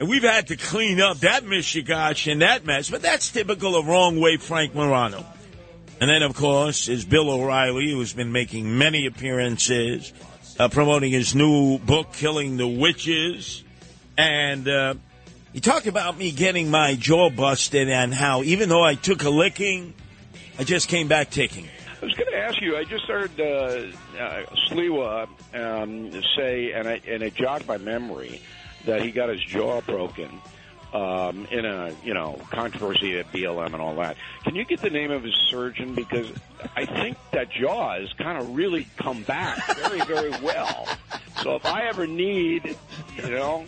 And 0.00 0.08
we've 0.08 0.22
had 0.22 0.46
to 0.48 0.56
clean 0.56 1.00
up 1.00 1.18
that 1.18 1.44
mishigash 1.44 2.30
and 2.30 2.42
that 2.42 2.64
mess, 2.64 2.88
but 2.88 3.02
that's 3.02 3.30
typical 3.30 3.76
of 3.76 3.86
wrong 3.88 4.20
way 4.20 4.36
Frank 4.36 4.74
Morano. 4.74 5.26
And 6.00 6.08
then, 6.08 6.22
of 6.22 6.34
course, 6.36 6.88
is 6.88 7.04
Bill 7.04 7.28
O'Reilly, 7.28 7.90
who's 7.90 8.12
been 8.12 8.30
making 8.30 8.78
many 8.78 9.06
appearances, 9.06 10.12
uh, 10.58 10.68
promoting 10.68 11.10
his 11.10 11.34
new 11.34 11.78
book, 11.78 12.12
Killing 12.12 12.56
the 12.56 12.68
Witches. 12.68 13.64
And 14.16 14.68
uh, 14.68 14.94
he 15.52 15.58
talked 15.58 15.88
about 15.88 16.16
me 16.16 16.30
getting 16.30 16.70
my 16.70 16.94
jaw 16.94 17.30
busted 17.30 17.88
and 17.88 18.14
how 18.14 18.44
even 18.44 18.68
though 18.68 18.84
I 18.84 18.94
took 18.94 19.24
a 19.24 19.30
licking, 19.30 19.92
I 20.56 20.62
just 20.62 20.88
came 20.88 21.08
back 21.08 21.30
ticking. 21.30 21.66
I 22.00 22.04
was 22.04 22.14
going 22.14 22.30
to 22.30 22.38
ask 22.38 22.60
you. 22.60 22.76
I 22.76 22.84
just 22.84 23.06
heard 23.06 23.40
uh, 23.40 23.44
uh, 23.44 24.42
Sliwa 24.70 25.28
um, 25.52 26.12
say, 26.36 26.70
and, 26.72 26.86
I, 26.86 27.00
and 27.08 27.24
it 27.24 27.34
jogged 27.34 27.66
my 27.66 27.78
memory 27.78 28.40
that 28.84 29.02
he 29.02 29.10
got 29.10 29.30
his 29.30 29.40
jaw 29.40 29.80
broken 29.80 30.40
um, 30.92 31.46
in 31.50 31.64
a 31.64 31.92
you 32.04 32.14
know 32.14 32.40
controversy 32.50 33.18
at 33.18 33.30
BLM 33.32 33.66
and 33.66 33.82
all 33.82 33.96
that. 33.96 34.16
Can 34.44 34.54
you 34.54 34.64
get 34.64 34.80
the 34.80 34.90
name 34.90 35.10
of 35.10 35.22
his 35.22 35.34
surgeon 35.50 35.94
because 35.94 36.30
I 36.76 36.86
think 36.86 37.18
that 37.32 37.50
jaw 37.50 37.98
has 37.98 38.12
kind 38.14 38.38
of 38.38 38.54
really 38.54 38.86
come 38.96 39.22
back 39.22 39.58
very 39.76 40.00
very 40.00 40.30
well. 40.42 40.86
So 41.42 41.54
if 41.54 41.64
I 41.66 41.86
ever 41.86 42.06
need 42.06 42.76
you 43.16 43.30
know 43.30 43.64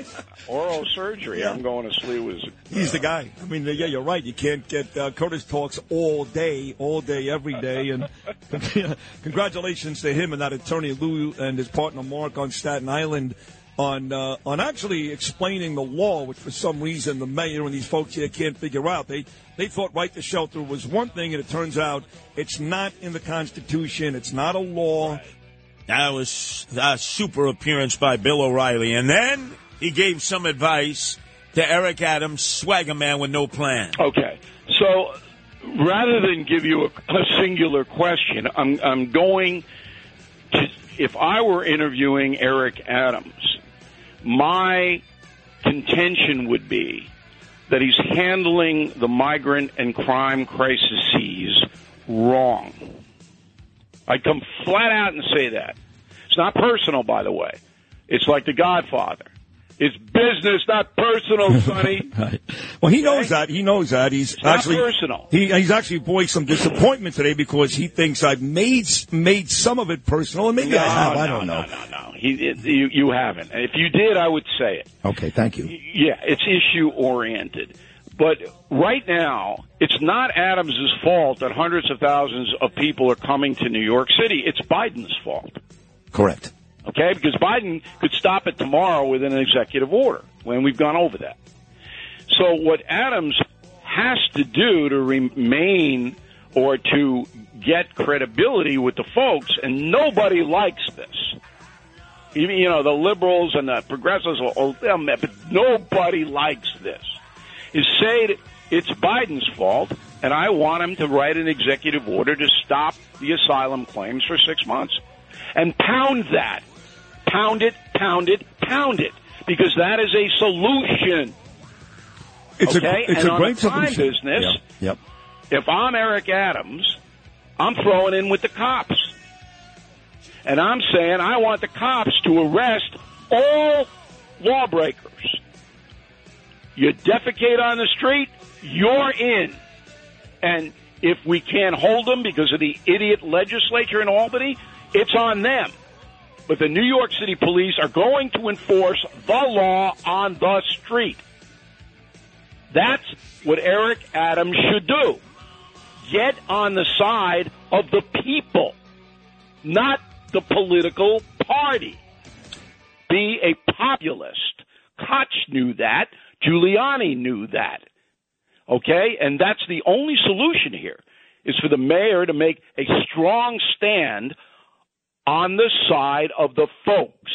oral 0.49 0.85
surgery, 0.87 1.45
I'm 1.45 1.63
going 1.63 1.89
to 1.89 2.01
Sliwa's. 2.01 2.49
He's 2.69 2.93
the 2.93 2.99
guy. 2.99 3.31
I 3.41 3.45
mean, 3.47 3.65
yeah, 3.65 3.87
you're 3.87 4.03
right. 4.03 4.23
You 4.23 4.33
can't 4.33 4.67
get 4.67 4.97
uh, 4.97 5.11
Curtis 5.11 5.45
talks 5.45 5.79
all 5.91 6.25
day, 6.25 6.75
all 6.79 7.01
day, 7.01 7.29
every 7.29 7.61
day. 7.61 7.91
And 7.91 8.09
congratulations 9.23 10.03
to 10.03 10.13
him 10.13 10.33
and 10.33 10.43
that 10.43 10.53
attorney 10.53 10.93
Lou 10.93 11.33
and 11.39 11.59
his 11.59 11.69
partner 11.69 12.03
Mark 12.03 12.39
on 12.39 12.51
Staten 12.51 12.89
Island 12.89 13.35
on 13.81 14.13
uh, 14.13 14.37
on 14.45 14.61
actually 14.61 15.11
explaining 15.11 15.75
the 15.75 15.83
law, 15.83 16.25
which 16.25 16.37
for 16.37 16.51
some 16.51 16.83
reason 16.83 17.19
the 17.19 17.27
mayor 17.27 17.65
and 17.65 17.73
these 17.73 17.87
folks 17.87 18.15
here 18.15 18.29
can't 18.29 18.57
figure 18.57 18.87
out. 18.87 19.09
They 19.09 19.25
they 19.57 19.69
thought 19.69 19.95
right 19.95 20.13
to 20.13 20.21
shelter 20.21 20.61
was 20.61 20.87
one 20.87 21.09
thing, 21.09 21.33
and 21.33 21.43
it 21.43 21.49
turns 21.49 21.79
out 21.79 22.05
it's 22.37 22.61
not 22.61 22.93
in 23.01 23.15
the 23.15 23.21
Constitution. 23.21 24.15
It's 24.15 24.35
not 24.35 24.55
a 24.55 24.59
law. 24.59 25.19
That 25.87 26.11
was 26.11 26.67
a 26.79 26.99
super 26.99 27.47
appearance 27.47 27.97
by 27.97 28.17
Bill 28.17 28.43
O'Reilly. 28.43 28.95
And 28.95 29.09
then 29.09 29.53
he 29.81 29.91
gave 29.91 30.23
some 30.23 30.45
advice 30.47 31.17
to 31.55 31.69
Eric 31.69 32.03
Adams, 32.03 32.43
swagger 32.43 32.95
man 32.95 33.19
with 33.19 33.31
no 33.31 33.47
plan. 33.47 33.93
Okay, 33.99 34.39
so 34.79 35.15
rather 35.79 36.21
than 36.21 36.45
give 36.45 36.67
you 36.67 36.85
a, 36.85 37.15
a 37.15 37.25
singular 37.41 37.85
question, 37.87 38.47
I'm 38.55 38.79
I'm 38.83 39.11
going 39.11 39.65
to 40.53 40.69
if 41.01 41.17
I 41.17 41.41
were 41.41 41.65
interviewing 41.65 42.39
Eric 42.39 42.83
Adams, 42.87 43.59
my 44.25 45.03
contention 45.63 46.49
would 46.49 46.69
be 46.69 47.09
that 47.71 47.81
he's 47.81 47.97
handling 47.97 48.93
the 48.97 49.09
migrant 49.09 49.71
and 49.79 49.95
crime 49.95 50.47
crises 50.47 51.01
wrong. 52.09 52.73
I'd 54.09 54.25
come 54.25 54.43
flat 54.65 54.91
out 54.91 55.15
and 55.15 55.23
say 55.35 55.51
that. 55.51 55.77
It's 56.27 56.37
not 56.37 56.55
personal, 56.55 57.03
by 57.03 57.23
the 57.23 57.33
way. 57.33 57.53
It's 58.09 58.27
like 58.27 58.45
The 58.45 58.53
Godfather. 58.53 59.27
It's 59.83 59.97
business, 59.97 60.61
not 60.69 60.95
personal, 60.95 61.59
Sonny. 61.63 62.13
Right. 62.21 62.43
Well, 62.83 62.93
he 62.93 63.01
knows 63.01 63.31
that. 63.31 63.49
He 63.49 63.63
knows 63.63 63.91
that. 63.91 64.13
He's 64.13 64.37
not 64.43 64.59
actually 64.59 64.77
personal. 64.77 65.29
He, 65.31 65.51
he's 65.51 65.71
actually 65.71 66.01
voiced 66.01 66.35
some 66.35 66.45
disappointment 66.45 67.15
today 67.15 67.33
because 67.33 67.73
he 67.75 67.89
thinks 67.89 68.23
I've 68.23 68.43
made 68.43 68.87
made 69.11 69.51
some 69.51 69.79
of 69.79 69.89
it 69.91 70.05
personal, 70.05 70.49
and 70.49 70.57
maybe 70.57 70.77
I 70.77 70.87
have. 70.87 71.17
I 71.17 71.27
don't 71.27 71.47
know. 71.47 71.63
No, 71.63 71.67
no, 71.67 71.91
no. 71.91 72.13
He, 72.15 72.35
it, 72.35 72.59
you, 72.59 72.89
you 72.93 73.11
haven't. 73.11 73.53
If 73.55 73.71
you 73.75 73.89
did, 73.89 74.19
I 74.19 74.29
would 74.29 74.45
say 74.59 74.81
it. 74.81 74.89
Okay, 75.03 75.31
thank 75.31 75.57
you. 75.57 75.65
Yeah, 75.65 76.21
it's 76.25 76.43
issue 76.43 76.91
oriented. 76.91 77.79
But 78.19 78.37
right 78.71 79.07
now, 79.09 79.65
it's 79.81 79.99
not 80.03 80.37
Adams' 80.37 80.77
fault 81.03 81.39
that 81.39 81.53
hundreds 81.53 81.91
of 81.91 82.01
thousands 82.01 82.53
of 82.61 82.75
people 82.75 83.11
are 83.11 83.17
coming 83.17 83.55
to 83.57 83.69
New 83.71 83.81
York 83.81 84.09
City. 84.21 84.43
It's 84.45 84.61
Biden's 84.69 85.17
fault. 85.25 85.57
Correct. 86.13 86.53
Okay? 86.91 87.15
Because 87.15 87.35
Biden 87.37 87.83
could 88.01 88.13
stop 88.13 88.47
it 88.47 88.59
tomorrow 88.59 89.07
with 89.07 89.23
an 89.23 89.37
executive 89.37 89.93
order 89.93 90.25
when 90.45 90.63
we've 90.63 90.77
gone 90.77 90.97
over 90.97 91.19
that. 91.19 91.37
So 92.39 92.55
what 92.55 92.83
Adams 92.89 93.41
has 93.83 94.19
to 94.35 94.45
do 94.45 94.89
to 94.89 95.01
remain 95.01 96.17
or 96.55 96.79
to 96.79 97.27
get 97.61 97.95
credibility 97.95 98.79
with 98.79 98.97
the 98.97 99.05
folks, 99.15 99.53
and 99.63 99.91
nobody 99.91 100.43
likes 100.43 100.83
this. 100.97 101.35
Even, 102.35 102.57
you 102.57 102.69
know, 102.69 102.83
the 102.83 102.93
liberals 102.93 103.55
and 103.55 103.69
the 103.69 103.83
progressives, 103.89 104.41
oh, 104.57 104.77
they'll 104.81 105.05
but 105.05 105.31
nobody 105.51 106.25
likes 106.25 106.69
this. 106.81 107.03
Is 107.73 107.87
say 108.01 108.37
it's 108.71 108.89
Biden's 108.89 109.49
fault, 109.57 109.93
and 110.23 110.33
I 110.33 110.51
want 110.51 110.83
him 110.83 110.97
to 110.97 111.09
write 111.09 111.37
an 111.37 111.49
executive 111.49 112.09
order 112.09 112.35
to 112.37 112.49
stop 112.65 112.95
the 113.21 113.33
asylum 113.33 113.87
claims 113.87 114.25
for 114.25 114.39
six 114.39 114.65
months. 114.67 114.99
And 115.55 115.77
pound 115.77 116.27
that. 116.33 116.63
Pound 117.31 117.63
it, 117.63 117.75
pound 117.95 118.29
it, 118.29 118.45
pound 118.61 119.01
it. 119.01 119.13
Because 119.47 119.75
that 119.77 120.01
is 120.01 120.15
a 120.15 120.29
solution. 120.39 121.35
It's 122.59 122.77
okay? 122.77 123.05
a 123.09 123.11
it's 123.11 123.21
and 123.21 123.29
a 123.29 123.33
on 123.33 123.41
great 123.41 123.59
solution. 123.59 124.11
business, 124.11 124.45
Yep. 124.81 124.99
if 125.51 125.69
I'm 125.69 125.95
Eric 125.95 126.29
Adams, 126.29 126.99
I'm 127.59 127.75
throwing 127.75 128.15
in 128.15 128.29
with 128.29 128.43
the 128.43 128.49
cops. 128.49 128.95
And 130.45 130.61
I'm 130.61 130.81
saying 130.93 131.21
I 131.21 131.39
want 131.39 131.61
the 131.61 131.69
cops 131.69 132.19
to 132.25 132.41
arrest 132.43 132.97
all 133.31 133.87
lawbreakers. 134.41 135.41
You 136.75 136.93
defecate 136.93 137.61
on 137.63 137.79
the 137.79 137.87
street, 137.97 138.29
you're 138.63 139.11
in. 139.11 139.55
And 140.43 140.73
if 141.03 141.19
we 141.27 141.41
can't 141.41 141.75
hold 141.75 142.07
them 142.07 142.23
because 142.23 142.53
of 142.53 142.61
the 142.61 142.77
idiot 142.87 143.23
legislature 143.23 144.01
in 144.01 144.09
Albany, 144.09 144.57
it's 144.95 145.15
on 145.15 145.43
them. 145.43 145.71
But 146.51 146.59
the 146.59 146.69
New 146.69 146.83
York 146.83 147.13
City 147.13 147.37
police 147.37 147.75
are 147.81 147.87
going 147.87 148.31
to 148.31 148.49
enforce 148.49 149.07
the 149.25 149.33
law 149.33 149.95
on 150.05 150.35
the 150.35 150.63
street. 150.63 151.17
That's 152.75 153.05
what 153.45 153.61
Eric 153.61 154.01
Adams 154.13 154.57
should 154.57 154.85
do. 154.85 155.21
Get 156.11 156.35
on 156.49 156.75
the 156.75 156.85
side 156.99 157.53
of 157.71 157.93
the 157.93 158.03
people, 158.25 158.75
not 159.63 160.01
the 160.33 160.41
political 160.41 161.23
party. 161.47 161.97
Be 163.09 163.39
a 163.45 163.55
populist. 163.71 164.65
Koch 164.99 165.29
knew 165.51 165.75
that. 165.75 166.07
Giuliani 166.43 167.17
knew 167.17 167.47
that. 167.47 167.83
Okay? 168.69 169.19
And 169.21 169.39
that's 169.39 169.65
the 169.69 169.85
only 169.87 170.17
solution 170.25 170.73
here 170.73 170.99
is 171.45 171.57
for 171.63 171.69
the 171.69 171.77
mayor 171.77 172.27
to 172.27 172.33
make 172.33 172.61
a 172.77 172.83
strong 173.09 173.61
stand 173.77 174.35
on 175.27 175.57
the 175.57 175.71
side 175.89 176.31
of 176.39 176.55
the 176.55 176.67
folks. 176.85 177.33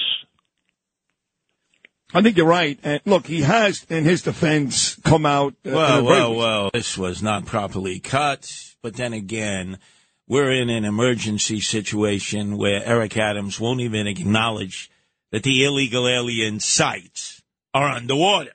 I 2.13 2.21
think 2.21 2.37
you're 2.37 2.45
right. 2.45 2.79
And 2.83 3.01
look, 3.05 3.27
he 3.27 3.41
has, 3.41 3.85
in 3.89 4.05
his 4.05 4.21
defense, 4.21 4.95
come 5.03 5.25
out. 5.25 5.53
uh, 5.65 5.69
in 5.69 5.73
a 5.73 5.75
Well, 5.75 6.03
well, 6.03 6.35
well, 6.35 6.69
this 6.73 6.97
was 6.97 7.21
not 7.21 7.45
properly 7.45 7.99
cut. 7.99 8.51
But 8.81 8.95
then 8.95 9.13
again, 9.13 9.79
we're 10.27 10.51
in 10.51 10.69
an 10.69 10.85
emergency 10.85 11.59
situation 11.59 12.57
where 12.57 12.83
Eric 12.85 13.17
Adams 13.17 13.59
won't 13.59 13.81
even 13.81 14.07
acknowledge 14.07 14.89
that 15.31 15.43
the 15.43 15.65
illegal 15.65 16.07
alien 16.07 16.59
sites 16.59 17.41
are 17.73 17.89
underwater. 17.89 18.51